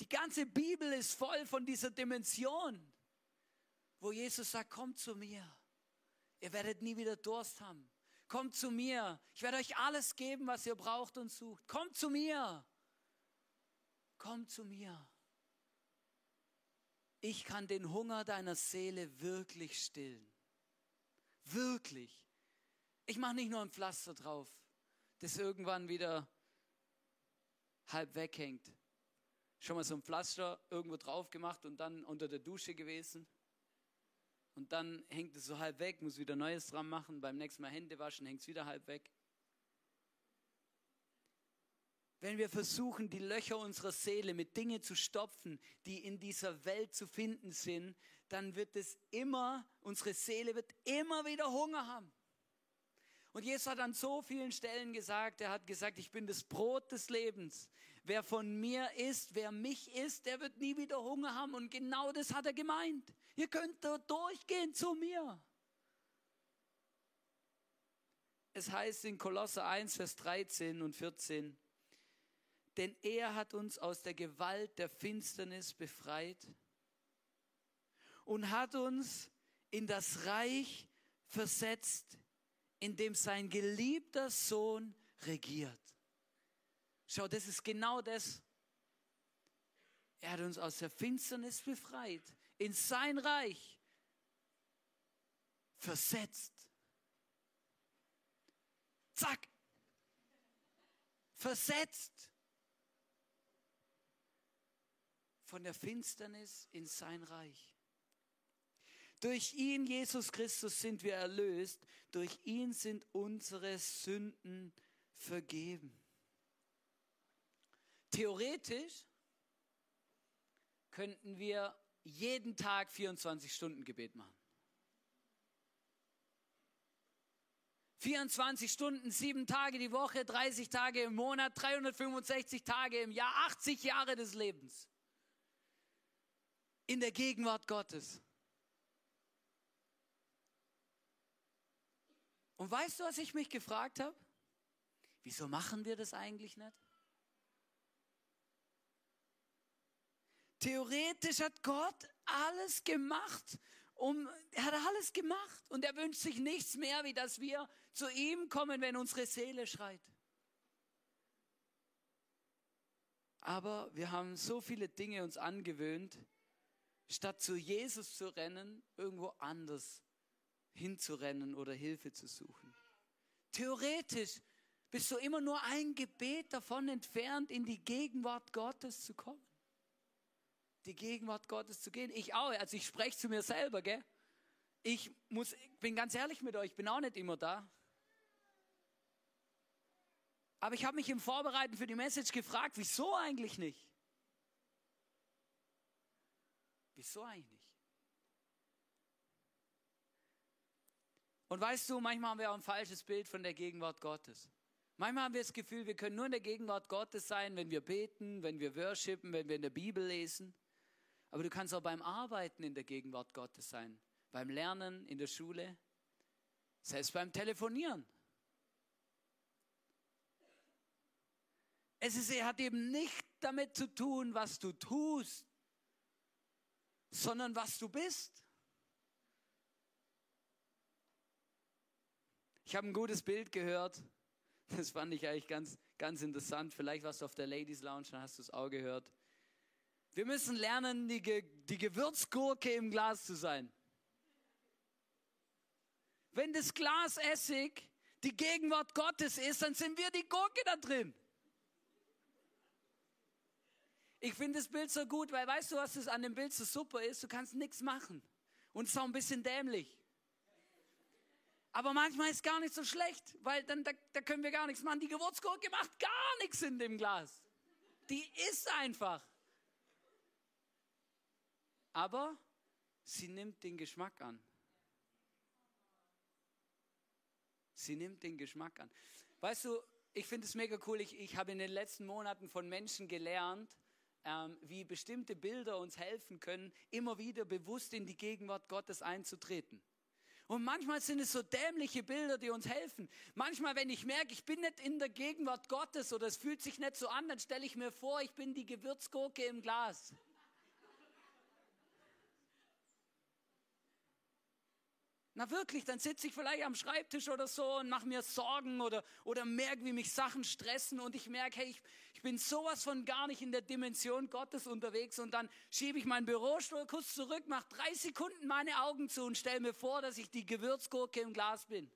Die 0.00 0.08
ganze 0.08 0.46
Bibel 0.46 0.92
ist 0.92 1.14
voll 1.14 1.44
von 1.46 1.66
dieser 1.66 1.90
Dimension, 1.90 2.92
wo 4.00 4.12
Jesus 4.12 4.50
sagt, 4.50 4.70
kommt 4.70 4.98
zu 4.98 5.16
mir. 5.16 5.44
Ihr 6.40 6.52
werdet 6.52 6.82
nie 6.82 6.96
wieder 6.96 7.16
Durst 7.16 7.60
haben. 7.60 7.88
Kommt 8.28 8.54
zu 8.54 8.70
mir. 8.70 9.18
Ich 9.34 9.42
werde 9.42 9.56
euch 9.56 9.76
alles 9.78 10.14
geben, 10.14 10.46
was 10.46 10.66
ihr 10.66 10.76
braucht 10.76 11.16
und 11.18 11.32
sucht. 11.32 11.66
Kommt 11.66 11.96
zu 11.96 12.10
mir. 12.10 12.64
Kommt 14.18 14.50
zu 14.50 14.64
mir. 14.64 15.08
Ich 17.20 17.44
kann 17.44 17.66
den 17.66 17.90
Hunger 17.90 18.24
deiner 18.24 18.54
Seele 18.54 19.20
wirklich 19.20 19.82
stillen. 19.82 20.30
Wirklich. 21.44 22.22
Ich 23.06 23.16
mache 23.16 23.34
nicht 23.34 23.50
nur 23.50 23.62
ein 23.62 23.70
Pflaster 23.70 24.14
drauf, 24.14 24.48
das 25.20 25.38
irgendwann 25.38 25.88
wieder 25.88 26.28
halb 27.86 28.14
weghängt. 28.14 28.70
Schon 29.58 29.76
mal 29.76 29.84
so 29.84 29.94
ein 29.94 30.02
Pflaster 30.02 30.60
irgendwo 30.70 30.96
drauf 30.96 31.30
gemacht 31.30 31.64
und 31.64 31.78
dann 31.78 32.04
unter 32.04 32.28
der 32.28 32.38
Dusche 32.38 32.74
gewesen. 32.74 33.26
Und 34.54 34.72
dann 34.72 35.04
hängt 35.08 35.36
es 35.36 35.46
so 35.46 35.58
halb 35.58 35.78
weg, 35.78 36.02
muss 36.02 36.18
wieder 36.18 36.36
Neues 36.36 36.66
dran 36.66 36.88
machen. 36.88 37.20
Beim 37.20 37.36
nächsten 37.36 37.62
Mal 37.62 37.70
Hände 37.70 37.98
waschen, 37.98 38.26
hängt 38.26 38.40
es 38.40 38.48
wieder 38.48 38.66
halb 38.66 38.86
weg. 38.86 39.12
Wenn 42.20 42.38
wir 42.38 42.48
versuchen, 42.48 43.08
die 43.08 43.20
Löcher 43.20 43.58
unserer 43.58 43.92
Seele 43.92 44.34
mit 44.34 44.56
Dingen 44.56 44.82
zu 44.82 44.96
stopfen, 44.96 45.60
die 45.86 46.04
in 46.04 46.18
dieser 46.18 46.64
Welt 46.64 46.92
zu 46.92 47.06
finden 47.06 47.52
sind, 47.52 47.96
dann 48.28 48.56
wird 48.56 48.74
es 48.74 48.98
immer, 49.10 49.64
unsere 49.80 50.12
Seele 50.14 50.54
wird 50.54 50.74
immer 50.84 51.24
wieder 51.24 51.50
Hunger 51.50 51.86
haben. 51.86 52.12
Und 53.32 53.44
Jesus 53.44 53.68
hat 53.68 53.78
an 53.78 53.92
so 53.92 54.20
vielen 54.22 54.50
Stellen 54.50 54.92
gesagt, 54.92 55.40
er 55.40 55.50
hat 55.50 55.66
gesagt, 55.66 55.98
ich 55.98 56.10
bin 56.10 56.26
das 56.26 56.42
Brot 56.42 56.90
des 56.90 57.08
Lebens. 57.08 57.68
Wer 58.08 58.22
von 58.22 58.58
mir 58.58 58.90
isst, 58.92 59.34
wer 59.34 59.52
mich 59.52 59.94
isst, 59.94 60.24
der 60.24 60.40
wird 60.40 60.56
nie 60.56 60.78
wieder 60.78 60.98
Hunger 60.98 61.34
haben. 61.34 61.52
Und 61.52 61.70
genau 61.70 62.10
das 62.10 62.32
hat 62.32 62.46
er 62.46 62.54
gemeint. 62.54 63.12
Ihr 63.36 63.48
könnt 63.48 63.84
da 63.84 63.98
durchgehen 63.98 64.72
zu 64.72 64.94
mir. 64.94 65.38
Es 68.54 68.70
heißt 68.70 69.04
in 69.04 69.18
Kolosser 69.18 69.66
1, 69.66 69.96
Vers 69.96 70.16
13 70.16 70.80
und 70.80 70.96
14, 70.96 71.54
denn 72.78 72.96
er 73.02 73.34
hat 73.34 73.52
uns 73.52 73.78
aus 73.78 74.00
der 74.00 74.14
Gewalt 74.14 74.78
der 74.78 74.88
Finsternis 74.88 75.74
befreit 75.74 76.48
und 78.24 78.48
hat 78.48 78.74
uns 78.74 79.30
in 79.70 79.86
das 79.86 80.24
Reich 80.24 80.88
versetzt, 81.26 82.18
in 82.78 82.96
dem 82.96 83.14
sein 83.14 83.50
geliebter 83.50 84.30
Sohn 84.30 84.94
regiert. 85.26 85.87
Schau, 87.08 87.26
das 87.26 87.48
ist 87.48 87.64
genau 87.64 88.02
das. 88.02 88.42
Er 90.20 90.32
hat 90.32 90.40
uns 90.40 90.58
aus 90.58 90.76
der 90.76 90.90
Finsternis 90.90 91.62
befreit, 91.62 92.22
in 92.58 92.72
sein 92.72 93.18
Reich 93.18 93.78
versetzt. 95.78 96.52
Zack. 99.14 99.48
Versetzt. 101.34 102.30
Von 105.44 105.64
der 105.64 105.72
Finsternis 105.72 106.68
in 106.72 106.86
sein 106.86 107.22
Reich. 107.24 107.74
Durch 109.20 109.54
ihn, 109.54 109.86
Jesus 109.86 110.30
Christus, 110.30 110.78
sind 110.78 111.02
wir 111.02 111.14
erlöst. 111.14 111.80
Durch 112.10 112.38
ihn 112.44 112.72
sind 112.72 113.04
unsere 113.12 113.78
Sünden 113.78 114.74
vergeben. 115.14 115.98
Theoretisch 118.10 119.06
könnten 120.90 121.38
wir 121.38 121.76
jeden 122.04 122.56
Tag 122.56 122.90
24 122.90 123.54
Stunden 123.54 123.84
Gebet 123.84 124.14
machen. 124.14 124.34
24 127.98 128.70
Stunden, 128.70 129.10
sieben 129.10 129.46
Tage 129.46 129.78
die 129.78 129.90
Woche, 129.90 130.24
30 130.24 130.68
Tage 130.68 131.02
im 131.02 131.14
Monat, 131.14 131.52
365 131.56 132.62
Tage 132.62 133.00
im 133.00 133.10
Jahr, 133.10 133.34
80 133.46 133.82
Jahre 133.82 134.14
des 134.14 134.34
Lebens. 134.34 134.88
In 136.86 137.00
der 137.00 137.10
Gegenwart 137.10 137.66
Gottes. 137.66 138.22
Und 142.56 142.70
weißt 142.70 143.00
du, 143.00 143.04
was 143.04 143.18
ich 143.18 143.34
mich 143.34 143.50
gefragt 143.50 144.00
habe? 144.00 144.16
Wieso 145.24 145.48
machen 145.48 145.84
wir 145.84 145.96
das 145.96 146.14
eigentlich 146.14 146.56
nicht? 146.56 146.87
Theoretisch 150.58 151.40
hat 151.40 151.62
Gott 151.62 152.08
alles 152.24 152.82
gemacht, 152.82 153.58
um, 153.94 154.28
er 154.52 154.64
hat 154.64 154.74
alles 154.74 155.12
gemacht 155.12 155.64
und 155.68 155.84
er 155.84 155.94
wünscht 155.96 156.20
sich 156.20 156.38
nichts 156.38 156.76
mehr, 156.76 157.04
wie 157.04 157.14
dass 157.14 157.40
wir 157.40 157.68
zu 157.92 158.08
ihm 158.10 158.48
kommen, 158.48 158.80
wenn 158.80 158.96
unsere 158.96 159.26
Seele 159.26 159.66
schreit. 159.66 160.00
Aber 163.40 163.90
wir 163.94 164.10
haben 164.10 164.36
so 164.36 164.60
viele 164.60 164.88
Dinge 164.88 165.22
uns 165.24 165.36
angewöhnt, 165.36 166.18
statt 167.08 167.40
zu 167.40 167.56
Jesus 167.56 168.16
zu 168.16 168.28
rennen, 168.28 168.82
irgendwo 168.96 169.28
anders 169.38 170.02
hinzurennen 170.72 171.54
oder 171.54 171.72
Hilfe 171.72 172.12
zu 172.12 172.26
suchen. 172.26 172.74
Theoretisch 173.52 174.40
bist 174.90 175.10
du 175.10 175.16
immer 175.16 175.40
nur 175.40 175.62
ein 175.64 175.94
Gebet 175.94 176.52
davon 176.52 176.88
entfernt, 176.88 177.50
in 177.50 177.64
die 177.64 177.82
Gegenwart 177.84 178.52
Gottes 178.52 179.04
zu 179.04 179.14
kommen. 179.14 179.47
Die 180.88 180.96
Gegenwart 180.96 181.48
Gottes 181.48 181.82
zu 181.82 181.90
gehen. 181.90 182.10
Ich 182.14 182.32
auch, 182.32 182.48
also 182.48 182.74
ich 182.74 182.86
spreche 182.86 183.14
zu 183.14 183.28
mir 183.28 183.42
selber, 183.42 183.82
gell? 183.82 184.02
Ich 184.82 185.14
muss, 185.28 185.54
bin 185.80 185.94
ganz 185.94 186.14
ehrlich 186.14 186.40
mit 186.40 186.56
euch, 186.56 186.70
ich 186.70 186.76
bin 186.76 186.88
auch 186.88 187.00
nicht 187.00 187.14
immer 187.14 187.36
da. 187.36 187.70
Aber 190.60 190.74
ich 190.74 190.86
habe 190.86 190.94
mich 190.94 191.10
im 191.10 191.20
Vorbereiten 191.20 191.76
für 191.76 191.86
die 191.86 191.94
Message 191.94 192.32
gefragt, 192.32 192.78
wieso 192.78 193.14
eigentlich 193.14 193.58
nicht? 193.58 193.86
Wieso 196.94 197.22
eigentlich 197.22 197.50
nicht? 197.50 197.68
Und 201.48 201.60
weißt 201.60 201.90
du, 201.90 202.00
manchmal 202.00 202.30
haben 202.30 202.40
wir 202.40 202.50
auch 202.50 202.54
ein 202.54 202.62
falsches 202.62 203.02
Bild 203.02 203.28
von 203.28 203.42
der 203.42 203.52
Gegenwart 203.52 204.00
Gottes. 204.00 204.48
Manchmal 204.96 205.24
haben 205.24 205.34
wir 205.34 205.42
das 205.42 205.52
Gefühl, 205.52 205.84
wir 205.84 205.94
können 205.94 206.16
nur 206.16 206.24
in 206.24 206.32
der 206.32 206.40
Gegenwart 206.40 206.88
Gottes 206.88 207.28
sein, 207.28 207.56
wenn 207.56 207.68
wir 207.68 207.82
beten, 207.82 208.42
wenn 208.42 208.58
wir 208.58 208.74
worshipen, 208.74 209.34
wenn 209.34 209.48
wir 209.48 209.56
in 209.56 209.62
der 209.62 209.68
Bibel 209.68 210.02
lesen. 210.06 210.54
Aber 211.30 211.42
du 211.42 211.50
kannst 211.50 211.74
auch 211.74 211.82
beim 211.82 212.02
Arbeiten 212.02 212.62
in 212.62 212.74
der 212.74 212.84
Gegenwart 212.84 213.32
Gottes 213.34 213.68
sein, 213.68 213.98
beim 214.30 214.48
Lernen 214.48 215.06
in 215.06 215.18
der 215.18 215.26
Schule, 215.26 215.76
selbst 216.82 217.12
beim 217.12 217.32
Telefonieren. 217.32 218.06
Es 222.00 222.16
ist, 222.16 222.30
hat 222.42 222.60
eben 222.60 222.90
nicht 222.90 223.24
damit 223.40 223.76
zu 223.76 223.92
tun, 223.92 224.32
was 224.32 224.58
du 224.58 224.72
tust, 224.72 225.44
sondern 227.10 227.54
was 227.54 227.78
du 227.78 227.88
bist. 227.88 228.44
Ich 232.64 232.76
habe 232.76 232.86
ein 232.86 232.92
gutes 232.92 233.22
Bild 233.22 233.50
gehört. 233.50 234.02
Das 234.68 234.90
fand 234.90 235.14
ich 235.14 235.26
eigentlich 235.26 235.48
ganz, 235.48 235.78
ganz 235.96 236.20
interessant. 236.20 236.74
Vielleicht 236.74 237.02
warst 237.02 237.22
du 237.22 237.24
auf 237.24 237.34
der 237.34 237.46
Ladies 237.46 237.80
Lounge, 237.80 238.08
dann 238.10 238.20
hast 238.20 238.36
du 238.38 238.42
es 238.42 238.50
auch 238.50 238.68
gehört. 238.68 239.10
Wir 240.18 240.26
müssen 240.26 240.56
lernen, 240.56 241.06
die, 241.06 241.22
die 241.22 241.78
Gewürzgurke 241.78 242.72
im 242.72 242.90
Glas 242.90 243.24
zu 243.24 243.36
sein. 243.36 243.72
Wenn 246.32 246.52
das 246.52 246.74
Glas 246.74 247.18
Essig 247.18 247.88
die 248.24 248.36
Gegenwart 248.36 248.96
Gottes 248.96 249.38
ist, 249.38 249.62
dann 249.62 249.74
sind 249.74 249.96
wir 249.96 250.10
die 250.10 250.28
Gurke 250.28 250.60
da 250.64 250.74
drin. 250.74 251.14
Ich 254.18 254.34
finde 254.34 254.58
das 254.58 254.66
Bild 254.66 254.90
so 254.90 255.06
gut, 255.06 255.30
weil 255.30 255.46
weißt 255.46 255.70
du, 255.70 255.76
was 255.76 255.92
das 255.92 256.08
an 256.08 256.22
dem 256.22 256.34
Bild 256.34 256.52
so 256.52 256.64
super 256.64 257.00
ist? 257.00 257.22
Du 257.22 257.28
kannst 257.28 257.54
nichts 257.54 257.80
machen. 257.80 258.20
Und 258.72 258.86
es 258.86 258.90
ist 258.90 258.98
auch 258.98 259.04
ein 259.04 259.12
bisschen 259.12 259.44
dämlich. 259.44 259.96
Aber 261.70 261.92
manchmal 261.92 262.30
ist 262.30 262.38
es 262.38 262.42
gar 262.42 262.58
nicht 262.58 262.74
so 262.74 262.82
schlecht, 262.82 263.38
weil 263.44 263.62
dann 263.62 263.84
da, 263.84 263.92
da 264.14 264.20
können 264.22 264.42
wir 264.42 264.50
gar 264.50 264.66
nichts 264.66 264.82
machen. 264.82 264.98
Die 264.98 265.06
Gewürzgurke 265.06 265.70
macht 265.70 265.96
gar 266.00 266.38
nichts 266.40 266.60
in 266.62 266.76
dem 266.76 266.98
Glas. 266.98 267.40
Die 268.10 268.28
ist 268.50 268.68
einfach. 268.80 269.22
Aber 271.92 272.38
sie 273.02 273.28
nimmt 273.28 273.62
den 273.62 273.76
Geschmack 273.76 274.20
an. 274.20 274.40
Sie 277.74 277.96
nimmt 277.96 278.22
den 278.22 278.36
Geschmack 278.36 278.80
an. 278.80 278.90
Weißt 279.40 279.64
du, 279.64 279.80
ich 280.14 280.26
finde 280.26 280.46
es 280.46 280.54
mega 280.54 280.78
cool. 280.86 281.00
Ich, 281.00 281.18
ich 281.18 281.36
habe 281.36 281.52
in 281.52 281.58
den 281.58 281.70
letzten 281.70 282.06
Monaten 282.06 282.48
von 282.48 282.68
Menschen 282.68 283.06
gelernt, 283.06 283.78
ähm, 284.24 284.58
wie 284.62 284.84
bestimmte 284.84 285.36
Bilder 285.36 285.78
uns 285.78 285.96
helfen 285.96 286.40
können, 286.40 286.72
immer 286.90 287.18
wieder 287.18 287.44
bewusst 287.44 287.94
in 287.94 288.04
die 288.04 288.16
Gegenwart 288.16 288.68
Gottes 288.68 289.00
einzutreten. 289.00 289.80
Und 290.48 290.64
manchmal 290.64 291.00
sind 291.02 291.20
es 291.20 291.32
so 291.32 291.42
dämliche 291.42 292.02
Bilder, 292.02 292.38
die 292.38 292.50
uns 292.50 292.66
helfen. 292.66 293.08
Manchmal, 293.34 293.76
wenn 293.76 293.90
ich 293.90 294.06
merke, 294.06 294.32
ich 294.32 294.44
bin 294.44 294.60
nicht 294.60 294.80
in 294.80 294.98
der 294.98 295.10
Gegenwart 295.10 295.68
Gottes 295.68 296.12
oder 296.12 296.26
es 296.26 296.38
fühlt 296.38 296.62
sich 296.62 296.78
nicht 296.78 296.96
so 296.96 297.08
an, 297.08 297.28
dann 297.28 297.38
stelle 297.38 297.66
ich 297.66 297.76
mir 297.76 297.92
vor, 297.92 298.22
ich 298.22 298.32
bin 298.32 298.54
die 298.54 298.64
Gewürzgurke 298.64 299.44
im 299.44 299.60
Glas. 299.60 300.14
Na 305.38 305.48
wirklich, 305.50 305.84
dann 305.84 306.00
sitze 306.00 306.26
ich 306.26 306.34
vielleicht 306.34 306.64
am 306.64 306.74
Schreibtisch 306.74 307.28
oder 307.28 307.46
so 307.46 307.78
und 307.78 307.88
mache 307.88 308.08
mir 308.08 308.22
Sorgen 308.22 308.80
oder, 308.80 309.04
oder 309.22 309.44
merke, 309.44 309.84
wie 309.84 309.92
mich 309.92 310.12
Sachen 310.12 310.42
stressen 310.42 310.98
und 310.98 311.14
ich 311.14 311.28
merke, 311.28 311.60
hey, 311.60 311.70
ich, 311.70 311.80
ich 312.14 312.22
bin 312.22 312.38
sowas 312.38 312.82
von 312.82 313.04
gar 313.04 313.28
nicht 313.28 313.40
in 313.40 313.52
der 313.52 313.60
Dimension 313.60 314.28
Gottes 314.30 314.66
unterwegs 314.66 315.20
und 315.20 315.30
dann 315.30 315.48
schiebe 315.70 315.96
ich 315.96 316.06
meinen 316.06 316.26
Bürostuhl 316.26 316.84
kurz 316.86 317.14
zurück, 317.14 317.46
mache 317.46 317.68
drei 317.68 317.94
Sekunden 317.94 318.48
meine 318.48 318.82
Augen 318.82 319.08
zu 319.08 319.22
und 319.22 319.38
stelle 319.38 319.60
mir 319.60 319.74
vor, 319.74 320.02
dass 320.02 320.18
ich 320.18 320.28
die 320.28 320.44
Gewürzgurke 320.44 321.20
im 321.20 321.32
Glas 321.32 321.66
bin. 321.66 321.88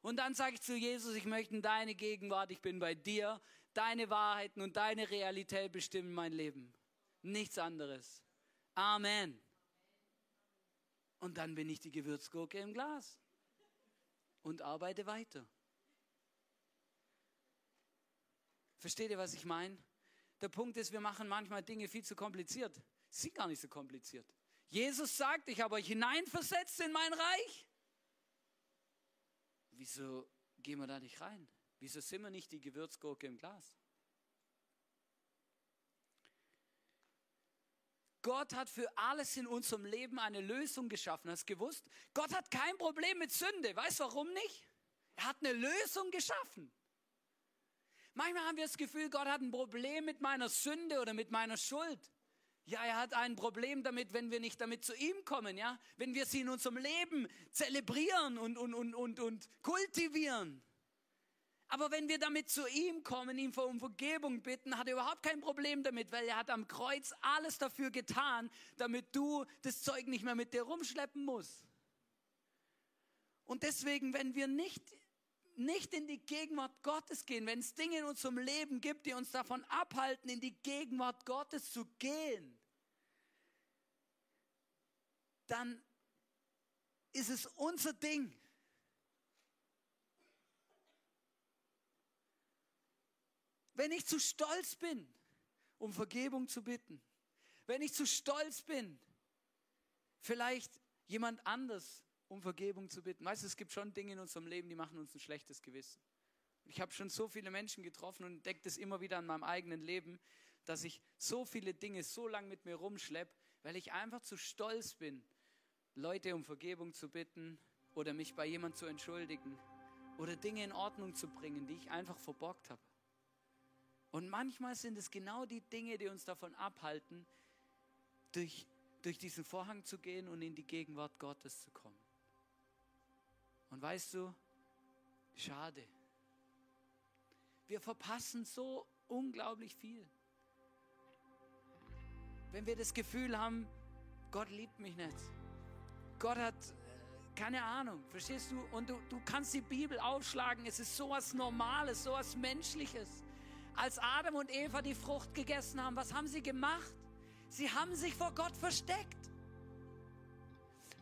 Und 0.00 0.16
dann 0.16 0.34
sage 0.34 0.54
ich 0.54 0.62
zu 0.62 0.74
Jesus, 0.74 1.14
ich 1.16 1.26
möchte 1.26 1.54
in 1.54 1.60
deine 1.60 1.94
Gegenwart, 1.94 2.50
ich 2.50 2.62
bin 2.62 2.78
bei 2.78 2.94
dir, 2.94 3.42
deine 3.74 4.08
Wahrheiten 4.08 4.62
und 4.62 4.78
deine 4.78 5.10
Realität 5.10 5.70
bestimmen 5.70 6.14
mein 6.14 6.32
Leben. 6.32 6.72
Nichts 7.20 7.58
anderes. 7.58 8.22
Amen. 8.74 9.38
Und 11.18 11.38
dann 11.38 11.54
bin 11.54 11.68
ich 11.68 11.80
die 11.80 11.90
Gewürzgurke 11.90 12.58
im 12.58 12.72
Glas 12.72 13.18
und 14.42 14.62
arbeite 14.62 15.06
weiter. 15.06 15.46
Versteht 18.78 19.10
ihr, 19.10 19.18
was 19.18 19.34
ich 19.34 19.44
meine? 19.44 19.76
Der 20.40 20.48
Punkt 20.48 20.76
ist, 20.76 20.92
wir 20.92 21.00
machen 21.00 21.28
manchmal 21.28 21.62
Dinge 21.62 21.88
viel 21.88 22.04
zu 22.04 22.14
kompliziert. 22.14 22.74
Sie 23.08 23.22
sind 23.22 23.34
gar 23.34 23.48
nicht 23.48 23.60
so 23.60 23.68
kompliziert. 23.68 24.32
Jesus 24.68 25.16
sagt, 25.16 25.48
ich 25.48 25.60
habe 25.60 25.76
euch 25.76 25.86
hineinversetzt 25.86 26.80
in 26.80 26.92
mein 26.92 27.12
Reich. 27.12 27.66
Wieso 29.72 30.28
gehen 30.58 30.78
wir 30.78 30.86
da 30.86 31.00
nicht 31.00 31.20
rein? 31.20 31.48
Wieso 31.78 32.00
sind 32.00 32.22
wir 32.22 32.30
nicht 32.30 32.52
die 32.52 32.60
Gewürzgurke 32.60 33.26
im 33.26 33.36
Glas? 33.36 33.76
Gott 38.26 38.56
hat 38.56 38.68
für 38.68 38.90
alles 38.98 39.36
in 39.36 39.46
unserem 39.46 39.84
Leben 39.84 40.18
eine 40.18 40.40
Lösung 40.40 40.88
geschaffen. 40.88 41.30
Hast 41.30 41.48
du 41.48 41.54
gewusst? 41.54 41.84
Gott 42.12 42.34
hat 42.34 42.50
kein 42.50 42.76
Problem 42.76 43.18
mit 43.18 43.30
Sünde. 43.30 43.76
Weißt 43.76 44.00
du 44.00 44.02
warum 44.02 44.28
nicht? 44.32 44.68
Er 45.14 45.26
hat 45.26 45.36
eine 45.44 45.52
Lösung 45.52 46.10
geschaffen. 46.10 46.72
Manchmal 48.14 48.42
haben 48.42 48.56
wir 48.56 48.64
das 48.64 48.76
Gefühl, 48.76 49.10
Gott 49.10 49.26
hat 49.26 49.42
ein 49.42 49.52
Problem 49.52 50.06
mit 50.06 50.20
meiner 50.20 50.48
Sünde 50.48 51.00
oder 51.00 51.14
mit 51.14 51.30
meiner 51.30 51.56
Schuld. 51.56 52.00
Ja, 52.64 52.84
er 52.84 52.96
hat 52.96 53.14
ein 53.14 53.36
Problem 53.36 53.84
damit, 53.84 54.12
wenn 54.12 54.32
wir 54.32 54.40
nicht 54.40 54.60
damit 54.60 54.84
zu 54.84 54.96
ihm 54.96 55.24
kommen, 55.24 55.56
ja? 55.56 55.78
Wenn 55.96 56.12
wir 56.12 56.26
sie 56.26 56.40
in 56.40 56.48
unserem 56.48 56.78
Leben 56.78 57.28
zelebrieren 57.52 58.38
und, 58.38 58.58
und, 58.58 58.74
und, 58.74 58.92
und, 58.96 59.20
und 59.20 59.48
kultivieren. 59.62 60.64
Aber 61.68 61.90
wenn 61.90 62.08
wir 62.08 62.18
damit 62.18 62.48
zu 62.48 62.66
ihm 62.68 63.02
kommen, 63.02 63.38
ihm 63.38 63.52
um 63.52 63.80
Vergebung 63.80 64.40
bitten, 64.42 64.78
hat 64.78 64.86
er 64.86 64.94
überhaupt 64.94 65.22
kein 65.22 65.40
Problem 65.40 65.82
damit, 65.82 66.12
weil 66.12 66.26
er 66.26 66.36
hat 66.36 66.50
am 66.50 66.68
Kreuz 66.68 67.12
alles 67.20 67.58
dafür 67.58 67.90
getan, 67.90 68.50
damit 68.76 69.14
du 69.14 69.44
das 69.62 69.82
Zeug 69.82 70.06
nicht 70.06 70.24
mehr 70.24 70.36
mit 70.36 70.54
dir 70.54 70.62
rumschleppen 70.62 71.24
musst. 71.24 71.66
Und 73.46 73.64
deswegen, 73.64 74.14
wenn 74.14 74.34
wir 74.34 74.46
nicht, 74.46 74.82
nicht 75.56 75.92
in 75.92 76.06
die 76.06 76.18
Gegenwart 76.18 76.82
Gottes 76.82 77.26
gehen, 77.26 77.46
wenn 77.46 77.58
es 77.58 77.74
Dinge 77.74 77.98
in 77.98 78.04
unserem 78.04 78.38
Leben 78.38 78.80
gibt, 78.80 79.06
die 79.06 79.14
uns 79.14 79.30
davon 79.32 79.64
abhalten, 79.64 80.28
in 80.28 80.40
die 80.40 80.54
Gegenwart 80.62 81.26
Gottes 81.26 81.72
zu 81.72 81.84
gehen, 81.98 82.58
dann 85.48 85.82
ist 87.12 87.30
es 87.30 87.46
unser 87.46 87.92
Ding 87.92 88.32
Wenn 93.76 93.92
ich 93.92 94.06
zu 94.06 94.18
stolz 94.18 94.74
bin, 94.74 95.06
um 95.78 95.92
Vergebung 95.92 96.48
zu 96.48 96.62
bitten, 96.62 97.00
wenn 97.66 97.82
ich 97.82 97.92
zu 97.92 98.06
stolz 98.06 98.62
bin, 98.62 98.98
vielleicht 100.20 100.80
jemand 101.06 101.46
anders 101.46 102.02
um 102.28 102.42
Vergebung 102.42 102.90
zu 102.90 103.02
bitten. 103.02 103.24
Weißt 103.24 103.42
du, 103.42 103.46
es 103.46 103.56
gibt 103.56 103.72
schon 103.72 103.92
Dinge 103.92 104.14
in 104.14 104.18
unserem 104.18 104.46
Leben, 104.46 104.68
die 104.68 104.74
machen 104.74 104.98
uns 104.98 105.14
ein 105.14 105.20
schlechtes 105.20 105.62
Gewissen. 105.62 106.00
Ich 106.64 106.80
habe 106.80 106.92
schon 106.92 107.08
so 107.08 107.28
viele 107.28 107.50
Menschen 107.50 107.84
getroffen 107.84 108.24
und 108.24 108.32
entdecke 108.32 108.60
das 108.64 108.76
immer 108.76 109.00
wieder 109.00 109.18
an 109.18 109.26
meinem 109.26 109.44
eigenen 109.44 109.80
Leben, 109.80 110.18
dass 110.64 110.82
ich 110.82 111.00
so 111.16 111.44
viele 111.44 111.74
Dinge 111.74 112.02
so 112.02 112.26
lange 112.26 112.48
mit 112.48 112.64
mir 112.64 112.74
rumschleppe, 112.74 113.32
weil 113.62 113.76
ich 113.76 113.92
einfach 113.92 114.20
zu 114.22 114.36
stolz 114.36 114.94
bin, 114.94 115.22
Leute 115.94 116.34
um 116.34 116.44
Vergebung 116.44 116.92
zu 116.92 117.08
bitten 117.08 117.58
oder 117.94 118.12
mich 118.12 118.34
bei 118.34 118.46
jemand 118.46 118.76
zu 118.76 118.86
entschuldigen 118.86 119.56
oder 120.18 120.34
Dinge 120.34 120.64
in 120.64 120.72
Ordnung 120.72 121.14
zu 121.14 121.28
bringen, 121.28 121.66
die 121.66 121.74
ich 121.74 121.90
einfach 121.90 122.18
verbockt 122.18 122.68
habe. 122.70 122.82
Und 124.16 124.30
manchmal 124.30 124.74
sind 124.74 124.96
es 124.96 125.10
genau 125.10 125.44
die 125.44 125.60
Dinge, 125.60 125.98
die 125.98 126.08
uns 126.08 126.24
davon 126.24 126.54
abhalten, 126.54 127.26
durch, 128.32 128.66
durch 129.02 129.18
diesen 129.18 129.44
Vorhang 129.44 129.84
zu 129.84 129.98
gehen 129.98 130.26
und 130.28 130.40
in 130.40 130.54
die 130.54 130.66
Gegenwart 130.66 131.18
Gottes 131.18 131.60
zu 131.60 131.70
kommen. 131.70 132.00
Und 133.68 133.82
weißt 133.82 134.14
du, 134.14 134.34
schade. 135.34 135.86
Wir 137.66 137.78
verpassen 137.78 138.46
so 138.46 138.86
unglaublich 139.06 139.76
viel. 139.76 140.08
Wenn 142.52 142.64
wir 142.64 142.74
das 142.74 142.94
Gefühl 142.94 143.38
haben, 143.38 143.68
Gott 144.30 144.48
liebt 144.48 144.78
mich 144.78 144.96
nicht. 144.96 145.18
Gott 146.18 146.38
hat 146.38 146.54
keine 147.34 147.62
Ahnung, 147.62 148.02
verstehst 148.08 148.50
du? 148.50 148.62
Und 148.74 148.88
du, 148.88 148.98
du 149.10 149.20
kannst 149.26 149.52
die 149.52 149.60
Bibel 149.60 150.00
aufschlagen, 150.00 150.64
es 150.64 150.80
ist 150.80 150.96
sowas 150.96 151.34
Normales, 151.34 152.02
sowas 152.02 152.34
Menschliches. 152.34 153.25
Als 153.76 153.98
Adam 153.98 154.36
und 154.36 154.50
Eva 154.50 154.80
die 154.82 154.94
Frucht 154.94 155.34
gegessen 155.34 155.82
haben, 155.82 155.96
was 155.96 156.12
haben 156.12 156.26
sie 156.26 156.42
gemacht? 156.42 156.94
Sie 157.48 157.70
haben 157.70 157.94
sich 157.94 158.14
vor 158.14 158.32
Gott 158.34 158.56
versteckt. 158.56 159.30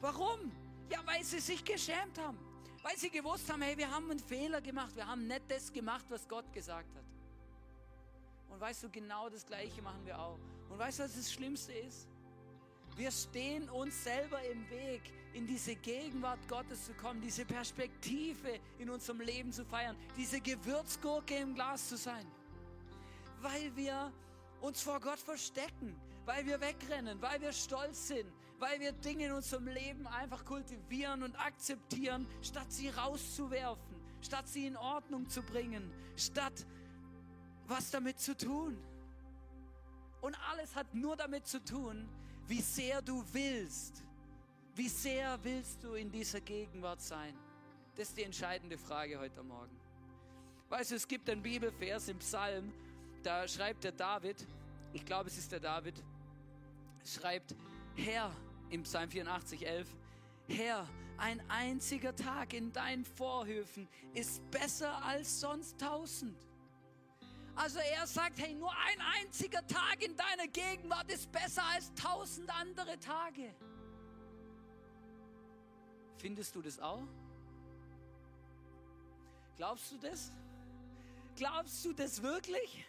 Warum? 0.01 0.53
Ja, 0.91 0.99
weil 1.07 1.25
sie 1.25 1.41
sich 1.41 1.65
geschämt 1.65 2.19
haben. 2.19 2.39
Weil 2.83 2.99
sie 2.99 3.09
gewusst 3.09 3.51
haben, 3.51 3.63
hey, 3.63 3.79
wir 3.79 3.91
haben 3.91 4.11
einen 4.11 4.21
Fehler 4.21 4.61
gemacht. 4.61 4.95
Wir 4.95 5.07
haben 5.07 5.27
nicht 5.27 5.43
das 5.49 5.73
gemacht, 5.73 6.05
was 6.11 6.29
Gott 6.29 6.53
gesagt 6.53 6.95
hat. 6.95 7.05
Und 8.51 8.61
weißt 8.61 8.83
du, 8.85 8.91
genau 8.91 9.31
das 9.31 9.47
Gleiche 9.47 9.81
machen 9.81 10.05
wir 10.05 10.19
auch. 10.19 10.39
Und 10.69 10.79
weißt 10.79 10.99
du, 10.99 11.05
was 11.05 11.15
das 11.15 11.33
Schlimmste 11.33 11.73
ist? 11.73 12.09
Wir 12.97 13.11
stehen 13.11 13.69
uns 13.71 14.05
selber 14.05 14.41
im 14.45 14.69
Weg, 14.71 15.03
in 15.33 15.47
diese 15.47 15.75
Gegenwart 15.75 16.39
Gottes 16.49 16.85
zu 16.85 16.95
kommen, 16.95 17.21
diese 17.21 17.45
Perspektive 17.45 18.61
in 18.79 18.89
unserem 18.89 19.21
Leben 19.21 19.53
zu 19.53 19.65
feiern, 19.65 19.97
diese 20.17 20.41
Gewürzgurke 20.41 21.35
im 21.37 21.55
Glas 21.55 21.89
zu 21.89 21.97
sein. 21.97 22.25
Weil 23.45 23.77
wir 23.77 24.11
uns 24.63 24.81
vor 24.81 25.01
Gott 25.01 25.19
verstecken, 25.19 25.95
weil 26.25 26.47
wir 26.47 26.59
wegrennen, 26.63 27.21
weil 27.21 27.43
wir 27.43 27.53
stolz 27.53 28.09
sind, 28.09 28.33
weil 28.59 28.81
wir 28.81 28.93
Dinge 28.93 29.27
in 29.27 29.33
unserem 29.33 29.67
Leben 29.67 30.07
einfach 30.07 30.47
kultivieren 30.47 31.23
und 31.23 31.37
akzeptieren, 31.37 32.27
statt 32.41 32.73
sie 32.73 32.89
rauszuwerfen, 32.89 34.01
statt 34.23 34.49
sie 34.49 34.67
in 34.67 34.79
Ordnung 34.79 35.29
zu 35.29 35.43
bringen, 35.43 35.93
statt 36.17 36.65
was 37.67 37.91
damit 37.91 38.19
zu 38.19 38.35
tun. 38.35 38.79
Und 40.23 40.35
alles 40.51 40.75
hat 40.75 40.95
nur 40.95 41.15
damit 41.15 41.47
zu 41.47 41.63
tun, 41.63 42.09
wie 42.47 42.63
sehr 42.63 43.03
du 43.03 43.23
willst. 43.33 44.03
Wie 44.75 44.89
sehr 44.89 45.39
willst 45.43 45.85
du 45.85 45.93
in 45.93 46.11
dieser 46.11 46.41
Gegenwart 46.41 47.03
sein? 47.03 47.37
Das 47.95 48.09
ist 48.09 48.17
die 48.17 48.23
entscheidende 48.23 48.79
Frage 48.79 49.21
heute 49.21 49.43
Morgen. 49.43 49.79
Weißt 50.71 50.93
du, 50.93 50.95
es 50.95 51.07
gibt 51.07 51.29
einen 51.29 51.43
Bibelvers 51.43 52.09
im 52.09 52.19
Psalm, 52.21 52.73
da 53.25 53.49
schreibt 53.49 53.85
der 53.85 53.93
David, 53.93 54.47
ich 54.93 55.05
glaube 55.05 55.29
es 55.29 55.39
ist 55.39 55.51
der 55.51 55.61
David, 55.61 56.03
schreibt, 57.05 57.55
Herr, 57.97 58.31
im 58.71 58.83
Psalm 58.83 59.11
84, 59.11 59.67
11, 59.67 59.89
Herr, 60.49 60.87
ein 61.17 61.43
einziger 61.49 62.15
Tag 62.15 62.53
in 62.53 62.73
deinen 62.73 63.05
Vorhöfen 63.05 63.89
ist 64.15 64.49
besser 64.51 65.03
als 65.05 65.41
sonst 65.41 65.79
tausend. 65.79 66.37
Also 67.57 67.79
er 67.79 68.07
sagt, 68.07 68.39
hey, 68.39 68.55
nur 68.55 68.73
ein 68.73 69.01
einziger 69.23 69.65
Tag 69.67 70.03
in 70.03 70.17
deiner 70.17 70.49
Gegenwart 70.49 71.11
ist 71.11 71.31
besser 71.31 71.63
als 71.73 71.95
tausend 71.95 72.51
andere 72.51 72.99
Tage. 72.99 73.55
Findest 76.19 76.55
du 76.55 76.63
das 76.63 76.81
auch? 76.81 77.07
Glaubst 79.57 79.93
du 79.93 79.99
das? 79.99 80.33
Glaubst 81.37 81.85
du 81.85 81.93
das 81.93 82.23
wirklich? 82.23 82.85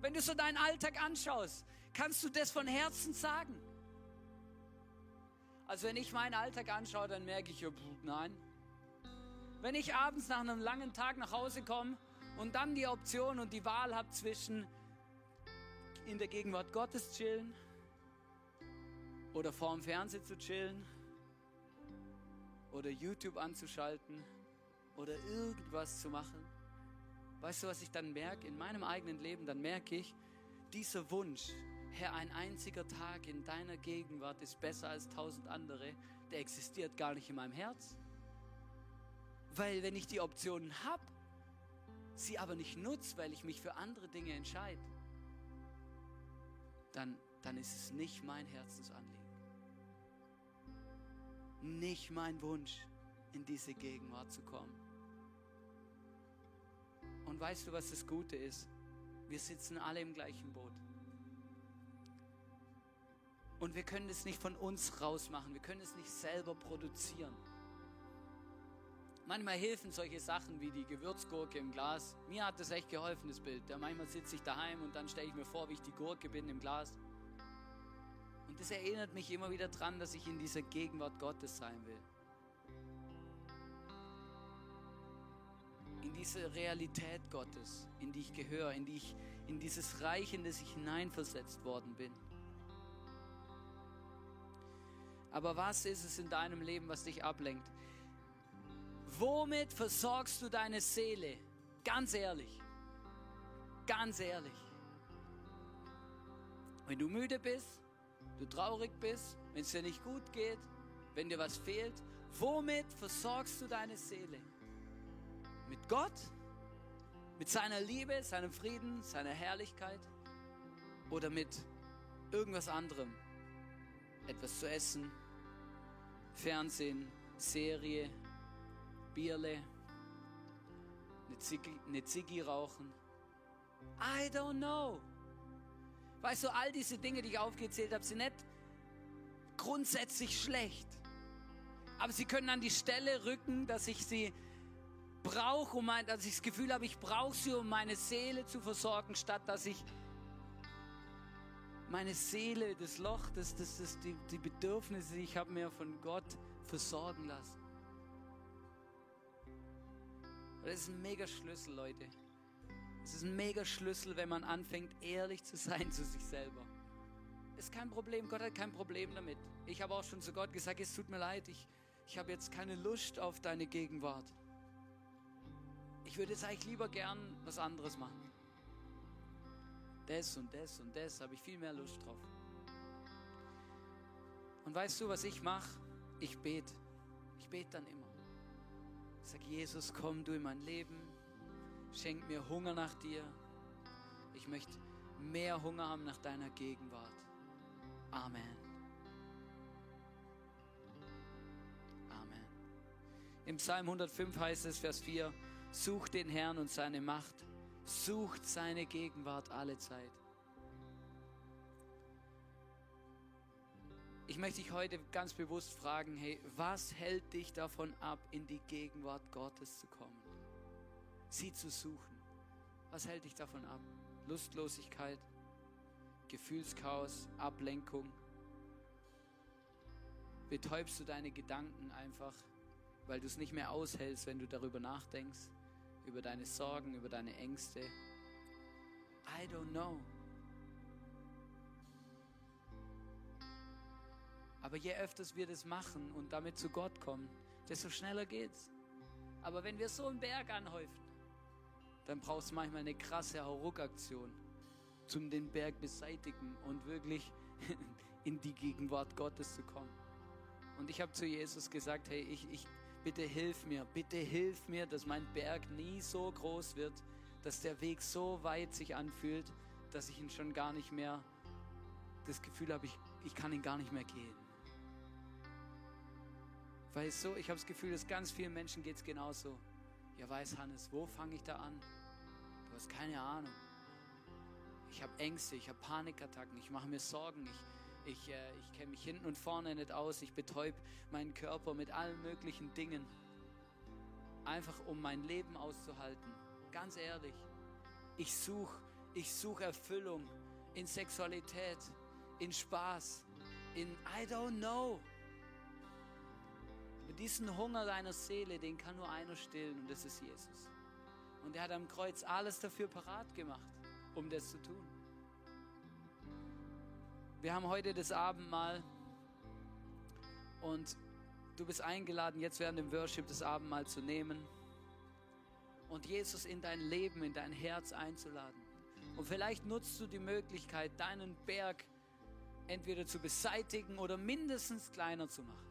Wenn 0.00 0.14
du 0.14 0.20
so 0.20 0.34
deinen 0.34 0.56
Alltag 0.56 1.02
anschaust, 1.02 1.64
kannst 1.92 2.22
du 2.24 2.28
das 2.28 2.50
von 2.50 2.66
Herzen 2.66 3.12
sagen? 3.12 3.54
Also 5.66 5.86
wenn 5.86 5.96
ich 5.96 6.12
meinen 6.12 6.34
Alltag 6.34 6.68
anschaue, 6.70 7.06
dann 7.06 7.24
merke 7.24 7.50
ich, 7.52 7.64
nein. 8.02 8.36
Wenn 9.60 9.74
ich 9.74 9.94
abends 9.94 10.28
nach 10.28 10.40
einem 10.40 10.60
langen 10.60 10.92
Tag 10.92 11.16
nach 11.18 11.32
Hause 11.32 11.62
komme 11.62 11.96
und 12.38 12.54
dann 12.54 12.74
die 12.74 12.86
Option 12.86 13.38
und 13.38 13.52
die 13.52 13.64
Wahl 13.64 13.94
habe 13.94 14.10
zwischen 14.10 14.66
in 16.06 16.18
der 16.18 16.28
Gegenwart 16.28 16.72
Gottes 16.72 17.12
chillen 17.12 17.52
oder 19.34 19.52
vorm 19.52 19.82
Fernseher 19.82 20.24
zu 20.24 20.36
chillen 20.38 20.84
oder 22.72 22.90
YouTube 22.90 23.36
anzuschalten 23.36 24.24
oder 24.96 25.14
irgendwas 25.26 26.00
zu 26.00 26.08
machen. 26.08 26.39
Weißt 27.40 27.62
du, 27.62 27.68
was 27.68 27.80
ich 27.82 27.90
dann 27.90 28.12
merke 28.12 28.46
in 28.46 28.58
meinem 28.58 28.84
eigenen 28.84 29.20
Leben? 29.20 29.46
Dann 29.46 29.60
merke 29.60 29.96
ich, 29.96 30.14
dieser 30.72 31.10
Wunsch, 31.10 31.52
Herr, 31.92 32.14
ein 32.14 32.30
einziger 32.32 32.86
Tag 32.86 33.26
in 33.26 33.44
deiner 33.44 33.76
Gegenwart 33.78 34.40
ist 34.42 34.60
besser 34.60 34.90
als 34.90 35.08
tausend 35.08 35.48
andere, 35.48 35.94
der 36.30 36.40
existiert 36.40 36.96
gar 36.96 37.14
nicht 37.14 37.30
in 37.30 37.36
meinem 37.36 37.52
Herz. 37.52 37.96
Weil 39.56 39.82
wenn 39.82 39.96
ich 39.96 40.06
die 40.06 40.20
Optionen 40.20 40.72
habe, 40.84 41.02
sie 42.14 42.38
aber 42.38 42.54
nicht 42.54 42.76
nutze, 42.76 43.16
weil 43.16 43.32
ich 43.32 43.42
mich 43.42 43.60
für 43.60 43.74
andere 43.74 44.08
Dinge 44.08 44.32
entscheide, 44.32 44.80
dann, 46.92 47.16
dann 47.42 47.56
ist 47.56 47.74
es 47.74 47.92
nicht 47.92 48.22
mein 48.24 48.46
Herzensanliegen. 48.46 49.10
Nicht 51.62 52.10
mein 52.10 52.40
Wunsch, 52.42 52.78
in 53.32 53.44
diese 53.44 53.74
Gegenwart 53.74 54.32
zu 54.32 54.42
kommen. 54.42 54.79
Und 57.30 57.38
weißt 57.38 57.68
du, 57.68 57.72
was 57.72 57.90
das 57.90 58.04
Gute 58.04 58.34
ist? 58.34 58.66
Wir 59.28 59.38
sitzen 59.38 59.78
alle 59.78 60.00
im 60.00 60.12
gleichen 60.12 60.52
Boot. 60.52 60.72
Und 63.60 63.76
wir 63.76 63.84
können 63.84 64.10
es 64.10 64.24
nicht 64.24 64.42
von 64.42 64.56
uns 64.56 65.00
rausmachen. 65.00 65.54
Wir 65.54 65.62
können 65.62 65.80
es 65.80 65.94
nicht 65.94 66.08
selber 66.08 66.56
produzieren. 66.56 67.32
Manchmal 69.28 69.56
helfen 69.56 69.92
solche 69.92 70.18
Sachen 70.18 70.60
wie 70.60 70.72
die 70.72 70.84
Gewürzgurke 70.84 71.58
im 71.58 71.70
Glas. 71.70 72.16
Mir 72.28 72.46
hat 72.46 72.58
das 72.58 72.72
echt 72.72 72.88
geholfen, 72.88 73.28
das 73.28 73.38
Bild. 73.38 73.62
Ja, 73.68 73.78
manchmal 73.78 74.08
sitze 74.08 74.34
ich 74.34 74.42
daheim 74.42 74.82
und 74.82 74.96
dann 74.96 75.08
stelle 75.08 75.28
ich 75.28 75.34
mir 75.34 75.44
vor, 75.44 75.68
wie 75.68 75.74
ich 75.74 75.82
die 75.82 75.92
Gurke 75.92 76.28
bin 76.28 76.48
im 76.48 76.58
Glas. 76.58 76.92
Und 78.48 78.58
das 78.58 78.72
erinnert 78.72 79.14
mich 79.14 79.30
immer 79.30 79.52
wieder 79.52 79.68
daran, 79.68 80.00
dass 80.00 80.14
ich 80.14 80.26
in 80.26 80.40
dieser 80.40 80.62
Gegenwart 80.62 81.16
Gottes 81.20 81.58
sein 81.58 81.86
will. 81.86 81.98
In 86.10 86.16
diese 86.16 86.52
Realität 86.54 87.22
Gottes, 87.30 87.86
in 88.00 88.12
die 88.12 88.20
ich 88.20 88.34
gehöre, 88.34 88.72
in, 88.72 88.84
die 88.84 88.96
ich, 88.96 89.14
in 89.46 89.60
dieses 89.60 90.00
Reich, 90.00 90.34
in 90.34 90.42
das 90.42 90.60
ich 90.60 90.70
hineinversetzt 90.74 91.64
worden 91.64 91.94
bin. 91.94 92.12
Aber 95.30 95.56
was 95.56 95.86
ist 95.86 96.04
es 96.04 96.18
in 96.18 96.28
deinem 96.28 96.60
Leben, 96.62 96.88
was 96.88 97.04
dich 97.04 97.22
ablenkt? 97.22 97.64
Womit 99.18 99.72
versorgst 99.72 100.42
du 100.42 100.48
deine 100.48 100.80
Seele? 100.80 101.38
Ganz 101.84 102.12
ehrlich. 102.14 102.60
Ganz 103.86 104.18
ehrlich. 104.18 104.52
Wenn 106.88 106.98
du 106.98 107.08
müde 107.08 107.38
bist, 107.38 107.80
du 108.40 108.46
traurig 108.46 108.90
bist, 108.98 109.36
wenn 109.54 109.62
es 109.62 109.70
dir 109.70 109.82
nicht 109.82 110.02
gut 110.02 110.32
geht, 110.32 110.58
wenn 111.14 111.28
dir 111.28 111.38
was 111.38 111.56
fehlt, 111.56 111.94
womit 112.38 112.92
versorgst 112.94 113.62
du 113.62 113.68
deine 113.68 113.96
Seele? 113.96 114.40
Mit 115.70 115.88
Gott? 115.88 116.12
Mit 117.38 117.48
seiner 117.48 117.80
Liebe, 117.80 118.22
seinem 118.24 118.50
Frieden, 118.50 119.02
seiner 119.04 119.30
Herrlichkeit? 119.30 120.00
Oder 121.10 121.30
mit 121.30 121.48
irgendwas 122.32 122.68
anderem? 122.68 123.10
Etwas 124.26 124.58
zu 124.58 124.68
essen, 124.68 125.10
Fernsehen, 126.34 127.10
Serie, 127.36 128.10
Bierle, 129.14 129.62
eine 131.28 131.38
Ziggi, 131.38 131.80
eine 131.86 132.02
Ziggi 132.04 132.40
rauchen. 132.40 132.92
I 134.00 134.28
don't 134.28 134.58
know. 134.58 135.00
Weißt 136.20 136.44
du, 136.44 136.48
all 136.52 136.72
diese 136.72 136.98
Dinge, 136.98 137.22
die 137.22 137.28
ich 137.28 137.38
aufgezählt 137.38 137.92
habe, 137.92 138.04
sind 138.04 138.18
nicht 138.18 138.34
grundsätzlich 139.56 140.40
schlecht. 140.42 140.88
Aber 141.98 142.12
sie 142.12 142.24
können 142.24 142.48
an 142.48 142.60
die 142.60 142.70
Stelle 142.70 143.24
rücken, 143.24 143.66
dass 143.68 143.86
ich 143.86 144.04
sie 144.04 144.32
brauche, 145.22 145.76
um 145.76 145.86
mein, 145.86 146.06
dass 146.06 146.24
ich 146.24 146.32
das 146.32 146.42
Gefühl 146.42 146.72
habe, 146.72 146.84
ich 146.84 146.98
brauche 146.98 147.34
sie, 147.34 147.52
um 147.52 147.68
meine 147.68 147.96
Seele 147.96 148.46
zu 148.46 148.60
versorgen, 148.60 149.14
statt 149.14 149.42
dass 149.46 149.66
ich 149.66 149.82
meine 151.90 152.14
Seele, 152.14 152.76
das 152.76 152.98
Loch, 152.98 153.28
das, 153.34 153.54
das, 153.54 153.78
das, 153.78 153.98
die, 153.98 154.14
die 154.30 154.38
Bedürfnisse, 154.38 155.14
die 155.14 155.22
ich 155.22 155.36
habe 155.36 155.50
mir 155.50 155.70
von 155.70 156.00
Gott 156.00 156.38
versorgen 156.66 157.26
lassen. 157.26 157.58
Das 160.64 160.74
ist 160.74 160.88
ein 160.88 161.02
mega 161.02 161.26
Schlüssel, 161.26 161.74
Leute. 161.74 162.06
Es 163.02 163.14
ist 163.14 163.22
ein 163.22 163.34
mega 163.34 163.64
Schlüssel, 163.64 164.14
wenn 164.16 164.28
man 164.28 164.44
anfängt, 164.44 164.94
ehrlich 165.02 165.42
zu 165.42 165.56
sein 165.56 165.90
zu 165.90 166.04
sich 166.04 166.22
selber. 166.22 166.64
Ist 167.56 167.72
kein 167.72 167.90
Problem, 167.90 168.28
Gott 168.28 168.40
hat 168.40 168.54
kein 168.54 168.72
Problem 168.72 169.14
damit. 169.14 169.38
Ich 169.66 169.82
habe 169.82 169.94
auch 169.94 170.04
schon 170.04 170.22
zu 170.22 170.32
Gott 170.32 170.52
gesagt, 170.52 170.80
es 170.80 170.94
tut 170.94 171.08
mir 171.08 171.18
leid, 171.18 171.48
ich, 171.48 171.68
ich 172.06 172.18
habe 172.18 172.30
jetzt 172.30 172.52
keine 172.52 172.74
Lust 172.76 173.18
auf 173.18 173.40
deine 173.40 173.66
Gegenwart. 173.66 174.24
Ich 176.04 176.18
würde 176.18 176.32
jetzt 176.32 176.44
eigentlich 176.44 176.66
lieber 176.66 176.88
gern 176.88 177.18
was 177.44 177.58
anderes 177.58 177.96
machen. 177.98 178.30
Das 180.06 180.36
und 180.36 180.52
das 180.52 180.80
und 180.80 180.94
das 180.96 181.20
habe 181.20 181.34
ich 181.34 181.40
viel 181.40 181.58
mehr 181.58 181.72
Lust 181.72 182.04
drauf. 182.04 182.18
Und 184.64 184.74
weißt 184.74 185.00
du, 185.00 185.08
was 185.08 185.24
ich 185.24 185.42
mache? 185.42 185.68
Ich 186.18 186.36
bete. 186.38 186.74
Ich 187.38 187.48
bete 187.48 187.70
dann 187.72 187.86
immer. 187.86 188.00
Sag, 189.24 189.42
Jesus, 189.44 189.92
komm 189.94 190.24
du 190.24 190.32
in 190.32 190.42
mein 190.42 190.60
Leben, 190.64 190.96
schenk 191.92 192.26
mir 192.28 192.46
Hunger 192.48 192.74
nach 192.74 192.92
dir. 192.94 193.22
Ich 194.34 194.48
möchte 194.48 194.76
mehr 195.20 195.62
Hunger 195.62 195.88
haben 195.88 196.04
nach 196.04 196.16
deiner 196.16 196.50
Gegenwart. 196.50 197.12
Amen. 198.10 198.56
Amen. 202.08 202.44
Im 203.46 203.56
Psalm 203.56 203.86
105 203.86 204.36
heißt 204.36 204.66
es, 204.66 204.78
Vers 204.78 205.00
4, 205.00 205.32
sucht 205.72 206.14
den 206.14 206.28
Herrn 206.28 206.58
und 206.58 206.70
seine 206.70 207.00
Macht, 207.00 207.34
sucht 207.84 208.46
seine 208.46 208.86
Gegenwart 208.86 209.50
alle 209.50 209.78
Zeit. 209.78 210.10
Ich 214.26 214.38
möchte 214.38 214.62
dich 214.62 214.70
heute 214.70 214.98
ganz 215.10 215.34
bewusst 215.34 215.72
fragen, 215.80 216.16
hey, 216.16 216.38
was 216.54 216.94
hält 216.94 217.32
dich 217.32 217.52
davon 217.52 217.92
ab, 218.00 218.20
in 218.30 218.46
die 218.46 218.60
Gegenwart 218.68 219.22
Gottes 219.32 219.80
zu 219.80 219.88
kommen? 219.88 220.22
Sie 221.28 221.52
zu 221.52 221.68
suchen. 221.68 222.16
Was 222.92 223.06
hält 223.08 223.24
dich 223.24 223.34
davon 223.34 223.64
ab? 223.64 223.80
Lustlosigkeit, 224.28 225.18
Gefühlschaos, 226.28 227.28
Ablenkung? 227.38 228.12
Betäubst 230.48 231.00
du 231.00 231.04
deine 231.04 231.30
Gedanken 231.30 231.90
einfach, 231.92 232.34
weil 233.08 233.18
du 233.18 233.26
es 233.26 233.36
nicht 233.36 233.52
mehr 233.52 233.70
aushältst, 233.70 234.26
wenn 234.26 234.38
du 234.38 234.46
darüber 234.46 234.78
nachdenkst, 234.78 235.48
über 236.06 236.22
deine 236.22 236.46
Sorgen, 236.46 236.94
über 236.94 237.08
deine 237.08 237.34
Ängste? 237.36 237.80
I 237.80 239.46
don't 239.52 239.70
know. 239.70 240.00
Aber 244.62 244.76
je 244.76 244.94
öfters 244.94 245.34
wir 245.34 245.46
das 245.46 245.64
machen 245.64 246.12
und 246.12 246.32
damit 246.32 246.58
zu 246.58 246.68
Gott 246.68 247.00
kommen, 247.00 247.28
desto 247.68 247.88
schneller 247.88 248.26
geht's. 248.26 248.70
Aber 249.42 249.64
wenn 249.64 249.78
wir 249.78 249.88
so 249.88 250.06
einen 250.06 250.20
Berg 250.20 250.50
anhäufen, 250.50 251.00
dann 252.06 252.20
brauchst 252.20 252.50
du 252.50 252.54
manchmal 252.54 252.80
eine 252.80 252.94
krasse 252.94 253.42
Hauruck-Aktion, 253.44 254.30
zum 255.06 255.30
den 255.30 255.50
Berg 255.50 255.80
beseitigen 255.80 256.56
und 256.66 256.84
wirklich 256.86 257.32
in 258.24 258.40
die 258.40 258.52
Gegenwart 258.52 259.16
Gottes 259.16 259.56
zu 259.56 259.62
kommen. 259.62 259.88
Und 260.78 260.90
ich 260.90 261.00
habe 261.00 261.12
zu 261.12 261.26
Jesus 261.26 261.70
gesagt, 261.70 262.08
hey, 262.10 262.20
ich, 262.20 262.46
ich, 262.50 262.66
bitte 263.04 263.22
hilf 263.22 263.64
mir, 263.66 263.84
bitte 263.94 264.16
hilf 264.16 264.68
mir, 264.68 264.86
dass 264.86 265.06
mein 265.06 265.26
Berg 265.32 265.68
nie 265.70 266.00
so 266.00 266.30
groß 266.30 266.76
wird, 266.76 266.92
dass 267.42 267.60
der 267.60 267.80
Weg 267.80 268.02
so 268.02 268.38
weit 268.42 268.74
sich 268.74 268.94
anfühlt, 268.94 269.50
dass 269.92 270.08
ich 270.08 270.20
ihn 270.20 270.30
schon 270.30 270.52
gar 270.52 270.72
nicht 270.72 270.92
mehr, 270.92 271.22
das 272.26 272.42
Gefühl 272.42 272.72
habe, 272.72 272.86
ich, 272.86 272.98
ich 273.24 273.34
kann 273.34 273.52
ihn 273.52 273.62
gar 273.62 273.78
nicht 273.78 273.92
mehr 273.92 274.04
gehen. 274.04 274.34
Weil 276.94 277.10
so, 277.10 277.36
ich 277.36 277.48
habe 277.48 277.58
das 277.58 277.66
Gefühl, 277.66 277.92
dass 277.92 278.06
ganz 278.06 278.30
vielen 278.30 278.52
Menschen 278.52 278.82
geht 278.82 278.96
es 278.96 279.04
genauso. 279.04 279.56
Ja, 280.18 280.28
weiß 280.28 280.58
Hannes, 280.58 280.88
wo 280.92 281.06
fange 281.06 281.34
ich 281.34 281.42
da 281.42 281.56
an? 281.56 281.80
Du 282.68 282.76
hast 282.76 282.90
keine 282.90 283.20
Ahnung. 283.20 283.52
Ich 284.90 285.02
habe 285.02 285.12
Ängste, 285.18 285.56
ich 285.56 285.68
habe 285.68 285.78
Panikattacken, 285.80 286.58
ich 286.58 286.70
mache 286.70 286.88
mir 286.88 286.98
Sorgen, 286.98 287.44
ich, 287.44 287.79
ich, 288.04 288.28
äh, 288.28 288.58
ich 288.60 288.78
kenne 288.78 288.90
mich 288.90 289.02
hinten 289.02 289.26
und 289.26 289.36
vorne 289.36 289.74
nicht 289.74 289.92
aus, 289.92 290.22
ich 290.22 290.32
betäub 290.32 290.74
meinen 291.10 291.34
Körper 291.34 291.74
mit 291.74 291.90
allen 291.90 292.20
möglichen 292.22 292.72
Dingen. 292.74 293.04
Einfach 294.44 294.74
um 294.86 295.00
mein 295.00 295.22
Leben 295.24 295.56
auszuhalten. 295.56 296.32
Ganz 296.72 296.96
ehrlich, 296.96 297.34
ich 298.16 298.34
suche 298.34 298.76
ich 299.14 299.32
such 299.32 299.60
Erfüllung 299.60 300.28
in 300.74 300.86
Sexualität, 300.86 301.78
in 302.38 302.52
Spaß, 302.52 303.24
in 303.74 303.88
I 303.90 304.26
don't 304.26 304.58
know. 304.58 305.00
Und 307.08 307.18
diesen 307.18 307.56
Hunger 307.56 307.84
deiner 307.84 308.12
Seele, 308.12 308.58
den 308.58 308.78
kann 308.78 308.96
nur 308.96 309.10
einer 309.10 309.34
stillen 309.34 309.80
und 309.80 309.90
das 309.90 310.04
ist 310.04 310.22
Jesus. 310.22 310.68
Und 311.44 311.56
er 311.56 311.62
hat 311.62 311.72
am 311.72 311.88
Kreuz 311.88 312.22
alles 312.22 312.60
dafür 312.60 312.86
parat 312.86 313.34
gemacht, 313.34 313.60
um 314.14 314.30
das 314.30 314.50
zu 314.50 314.62
tun. 314.62 314.89
Wir 317.42 317.54
haben 317.54 317.66
heute 317.68 317.94
das 317.94 318.12
Abendmahl 318.12 318.82
und 320.60 320.94
du 321.56 321.64
bist 321.64 321.80
eingeladen, 321.80 322.38
jetzt 322.38 322.60
während 322.60 322.78
dem 322.78 322.92
Worship 322.92 323.26
das 323.28 323.40
Abendmahl 323.40 323.86
zu 323.86 324.02
nehmen 324.02 324.38
und 325.88 326.04
Jesus 326.04 326.44
in 326.44 326.60
dein 326.60 326.78
Leben, 326.90 327.22
in 327.22 327.32
dein 327.32 327.50
Herz 327.50 327.92
einzuladen. 327.92 328.60
Und 329.16 329.26
vielleicht 329.26 329.64
nutzt 329.64 329.98
du 330.00 330.06
die 330.06 330.18
Möglichkeit, 330.18 330.92
deinen 330.98 331.34
Berg 331.46 331.82
entweder 332.66 333.06
zu 333.06 333.18
beseitigen 333.18 333.98
oder 333.98 334.18
mindestens 334.18 334.92
kleiner 334.92 335.26
zu 335.30 335.42
machen 335.42 335.70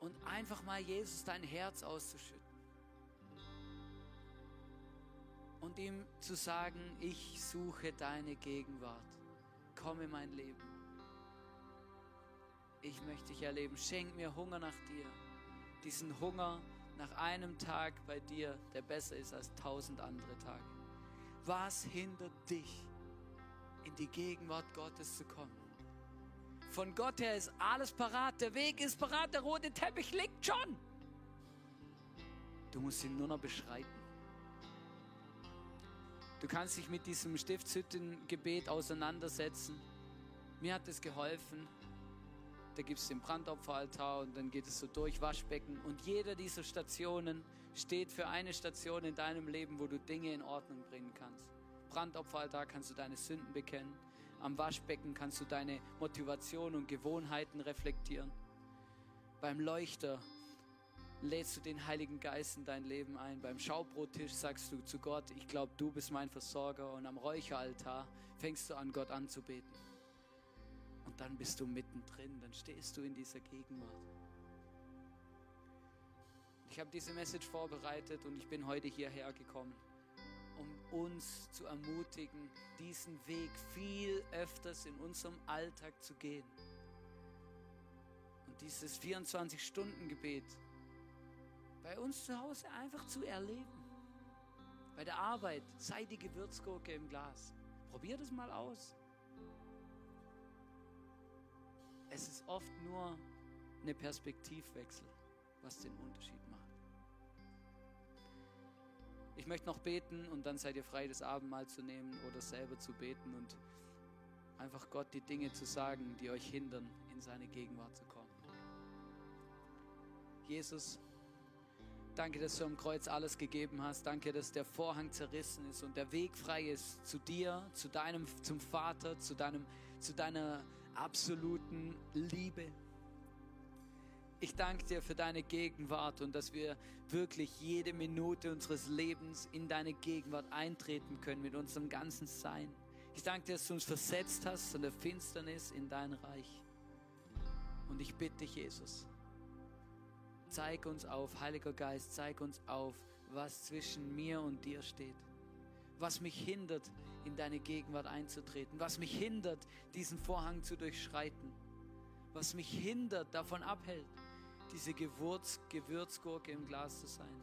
und 0.00 0.14
einfach 0.26 0.62
mal 0.62 0.80
Jesus 0.80 1.22
dein 1.22 1.42
Herz 1.42 1.82
auszuschütten. 1.82 2.45
Und 5.66 5.80
ihm 5.80 6.04
zu 6.20 6.36
sagen, 6.36 6.78
ich 7.00 7.42
suche 7.42 7.92
deine 7.92 8.36
Gegenwart. 8.36 9.02
Komm 9.74 10.00
in 10.00 10.10
mein 10.12 10.32
Leben. 10.36 10.62
Ich 12.82 13.02
möchte 13.02 13.32
dich 13.32 13.42
erleben. 13.42 13.76
Schenk 13.76 14.14
mir 14.16 14.32
Hunger 14.36 14.60
nach 14.60 14.76
dir. 14.88 15.04
Diesen 15.82 16.20
Hunger 16.20 16.60
nach 16.98 17.10
einem 17.16 17.58
Tag 17.58 17.94
bei 18.06 18.20
dir, 18.20 18.56
der 18.74 18.82
besser 18.82 19.16
ist 19.16 19.34
als 19.34 19.52
tausend 19.56 19.98
andere 19.98 20.38
Tage. 20.38 20.62
Was 21.46 21.82
hindert 21.82 22.30
dich, 22.48 22.84
in 23.82 23.96
die 23.96 24.06
Gegenwart 24.06 24.72
Gottes 24.72 25.16
zu 25.16 25.24
kommen? 25.24 25.50
Von 26.70 26.94
Gott 26.94 27.20
her 27.20 27.34
ist 27.34 27.52
alles 27.58 27.90
parat, 27.90 28.40
der 28.40 28.54
Weg 28.54 28.80
ist 28.80 29.00
parat, 29.00 29.34
der 29.34 29.40
rote 29.40 29.72
Teppich 29.72 30.12
liegt 30.12 30.46
schon. 30.46 30.76
Du 32.70 32.80
musst 32.80 33.02
ihn 33.02 33.18
nur 33.18 33.26
noch 33.26 33.40
beschreiten. 33.40 33.95
Du 36.46 36.52
kannst 36.52 36.76
dich 36.76 36.88
mit 36.88 37.04
diesem 37.08 37.36
Stiftshüttengebet 37.36 38.68
auseinandersetzen. 38.68 39.74
Mir 40.60 40.74
hat 40.74 40.86
es 40.86 41.00
geholfen. 41.00 41.66
Da 42.76 42.82
gibt 42.82 43.00
es 43.00 43.08
den 43.08 43.18
Brandopferaltar 43.18 44.20
und 44.20 44.36
dann 44.36 44.48
geht 44.52 44.64
es 44.64 44.78
so 44.78 44.86
durch 44.86 45.20
Waschbecken. 45.20 45.76
Und 45.84 46.00
jeder 46.02 46.36
dieser 46.36 46.62
Stationen 46.62 47.42
steht 47.74 48.12
für 48.12 48.28
eine 48.28 48.54
Station 48.54 49.02
in 49.02 49.16
deinem 49.16 49.48
Leben, 49.48 49.80
wo 49.80 49.88
du 49.88 49.98
Dinge 49.98 50.32
in 50.32 50.40
Ordnung 50.40 50.84
bringen 50.88 51.12
kannst. 51.18 51.44
Brandopferaltar 51.90 52.64
kannst 52.66 52.90
du 52.90 52.94
deine 52.94 53.16
Sünden 53.16 53.52
bekennen. 53.52 53.92
Am 54.40 54.56
Waschbecken 54.56 55.14
kannst 55.14 55.40
du 55.40 55.46
deine 55.46 55.80
Motivation 55.98 56.76
und 56.76 56.86
Gewohnheiten 56.86 57.58
reflektieren. 57.60 58.30
Beim 59.40 59.58
Leuchter 59.58 60.20
lädst 61.22 61.56
du 61.56 61.60
den 61.60 61.86
Heiligen 61.86 62.20
Geist 62.20 62.56
in 62.58 62.64
dein 62.64 62.84
Leben 62.84 63.16
ein. 63.16 63.40
Beim 63.40 63.58
Schaubrottisch 63.58 64.32
sagst 64.32 64.72
du 64.72 64.82
zu 64.84 64.98
Gott, 64.98 65.24
ich 65.36 65.46
glaube, 65.48 65.72
du 65.76 65.90
bist 65.90 66.10
mein 66.10 66.28
Versorger. 66.28 66.92
Und 66.92 67.06
am 67.06 67.16
Räucheraltar 67.16 68.06
fängst 68.38 68.70
du 68.70 68.74
an, 68.74 68.92
Gott 68.92 69.10
anzubeten. 69.10 69.72
Und 71.06 71.20
dann 71.20 71.36
bist 71.36 71.60
du 71.60 71.66
mittendrin, 71.66 72.40
dann 72.40 72.52
stehst 72.52 72.96
du 72.96 73.02
in 73.02 73.14
dieser 73.14 73.40
Gegenwart. 73.40 73.90
Ich 76.70 76.80
habe 76.80 76.90
diese 76.92 77.12
Message 77.14 77.46
vorbereitet 77.46 78.24
und 78.26 78.36
ich 78.36 78.46
bin 78.48 78.66
heute 78.66 78.88
hierher 78.88 79.32
gekommen 79.32 79.72
um 80.58 81.02
uns 81.02 81.50
zu 81.52 81.66
ermutigen, 81.66 82.50
diesen 82.78 83.18
Weg 83.26 83.50
viel 83.74 84.22
öfters 84.32 84.86
in 84.86 84.94
unserem 84.96 85.34
Alltag 85.46 86.02
zu 86.02 86.14
gehen. 86.14 86.44
Und 88.46 88.60
dieses 88.60 89.00
24-Stunden-Gebet 89.00 90.44
bei 91.86 92.00
uns 92.00 92.24
zu 92.24 92.36
Hause 92.36 92.68
einfach 92.82 93.06
zu 93.06 93.24
erleben. 93.24 93.84
Bei 94.96 95.04
der 95.04 95.16
Arbeit 95.16 95.62
sei 95.78 96.04
die 96.04 96.18
Gewürzgurke 96.18 96.92
im 96.92 97.08
Glas. 97.08 97.54
Probier 97.92 98.18
das 98.18 98.32
mal 98.32 98.50
aus. 98.50 98.96
Es 102.10 102.26
ist 102.26 102.48
oft 102.48 102.72
nur 102.82 103.16
eine 103.82 103.94
Perspektivwechsel, 103.94 105.06
was 105.62 105.78
den 105.78 105.92
Unterschied 105.98 106.48
macht. 106.50 106.74
Ich 109.36 109.46
möchte 109.46 109.66
noch 109.66 109.78
beten 109.78 110.26
und 110.32 110.44
dann 110.44 110.58
seid 110.58 110.74
ihr 110.74 110.84
frei, 110.84 111.06
das 111.06 111.22
Abendmahl 111.22 111.68
zu 111.68 111.82
nehmen 111.82 112.12
oder 112.28 112.40
selber 112.40 112.76
zu 112.80 112.92
beten 112.94 113.32
und 113.34 113.56
einfach 114.58 114.90
Gott 114.90 115.12
die 115.14 115.20
Dinge 115.20 115.52
zu 115.52 115.64
sagen, 115.64 116.16
die 116.20 116.30
euch 116.30 116.46
hindern, 116.46 116.88
in 117.12 117.20
seine 117.20 117.46
Gegenwart 117.46 117.94
zu 117.94 118.04
kommen. 118.06 118.26
Jesus, 120.48 120.98
danke, 122.18 122.38
dass 122.38 122.56
du 122.56 122.64
am 122.64 122.76
Kreuz 122.76 123.08
alles 123.08 123.36
gegeben 123.38 123.82
hast. 123.82 124.06
Danke, 124.06 124.32
dass 124.32 124.52
der 124.52 124.64
Vorhang 124.64 125.10
zerrissen 125.12 125.68
ist 125.70 125.82
und 125.82 125.96
der 125.96 126.10
Weg 126.12 126.36
frei 126.36 126.62
ist 126.62 127.06
zu 127.06 127.18
dir, 127.18 127.62
zu 127.74 127.88
deinem, 127.88 128.26
zum 128.42 128.60
Vater, 128.60 129.18
zu 129.18 129.34
deinem, 129.34 129.64
zu 130.00 130.14
deiner 130.14 130.64
absoluten 130.94 131.94
Liebe. 132.14 132.72
Ich 134.40 134.54
danke 134.54 134.84
dir 134.84 135.00
für 135.00 135.14
deine 135.14 135.42
Gegenwart 135.42 136.20
und 136.20 136.34
dass 136.34 136.52
wir 136.52 136.76
wirklich 137.08 137.60
jede 137.60 137.92
Minute 137.92 138.52
unseres 138.52 138.88
Lebens 138.88 139.48
in 139.52 139.68
deine 139.68 139.92
Gegenwart 139.94 140.46
eintreten 140.50 141.20
können 141.20 141.42
mit 141.42 141.54
unserem 141.54 141.88
ganzen 141.88 142.26
Sein. 142.26 142.68
Ich 143.14 143.22
danke 143.22 143.46
dir, 143.46 143.52
dass 143.54 143.66
du 143.66 143.74
uns 143.74 143.84
versetzt 143.84 144.44
hast 144.44 144.72
von 144.72 144.82
der 144.82 144.92
Finsternis 144.92 145.70
in 145.70 145.88
dein 145.88 146.12
Reich. 146.12 146.62
Und 147.88 148.00
ich 148.00 148.14
bitte 148.14 148.38
dich, 148.38 148.56
Jesus, 148.56 149.06
zeig 150.56 150.86
uns 150.86 151.04
auf, 151.04 151.38
Heiliger 151.38 151.74
Geist, 151.74 152.14
zeig 152.14 152.40
uns 152.40 152.62
auf, 152.66 152.94
was 153.34 153.64
zwischen 153.64 154.16
mir 154.16 154.40
und 154.40 154.64
dir 154.64 154.80
steht. 154.80 155.14
Was 155.98 156.22
mich 156.22 156.34
hindert, 156.34 156.90
in 157.26 157.36
deine 157.36 157.58
Gegenwart 157.58 158.06
einzutreten. 158.06 158.80
Was 158.80 158.98
mich 158.98 159.12
hindert, 159.18 159.58
diesen 159.94 160.18
Vorhang 160.18 160.62
zu 160.62 160.74
durchschreiten. 160.74 161.52
Was 162.32 162.54
mich 162.54 162.70
hindert, 162.70 163.28
davon 163.34 163.62
abhält 163.62 164.06
diese 164.72 164.94
Gewürz, 164.94 165.60
Gewürzgurke 165.68 166.52
im 166.52 166.66
Glas 166.66 167.00
zu 167.00 167.06
sein. 167.06 167.42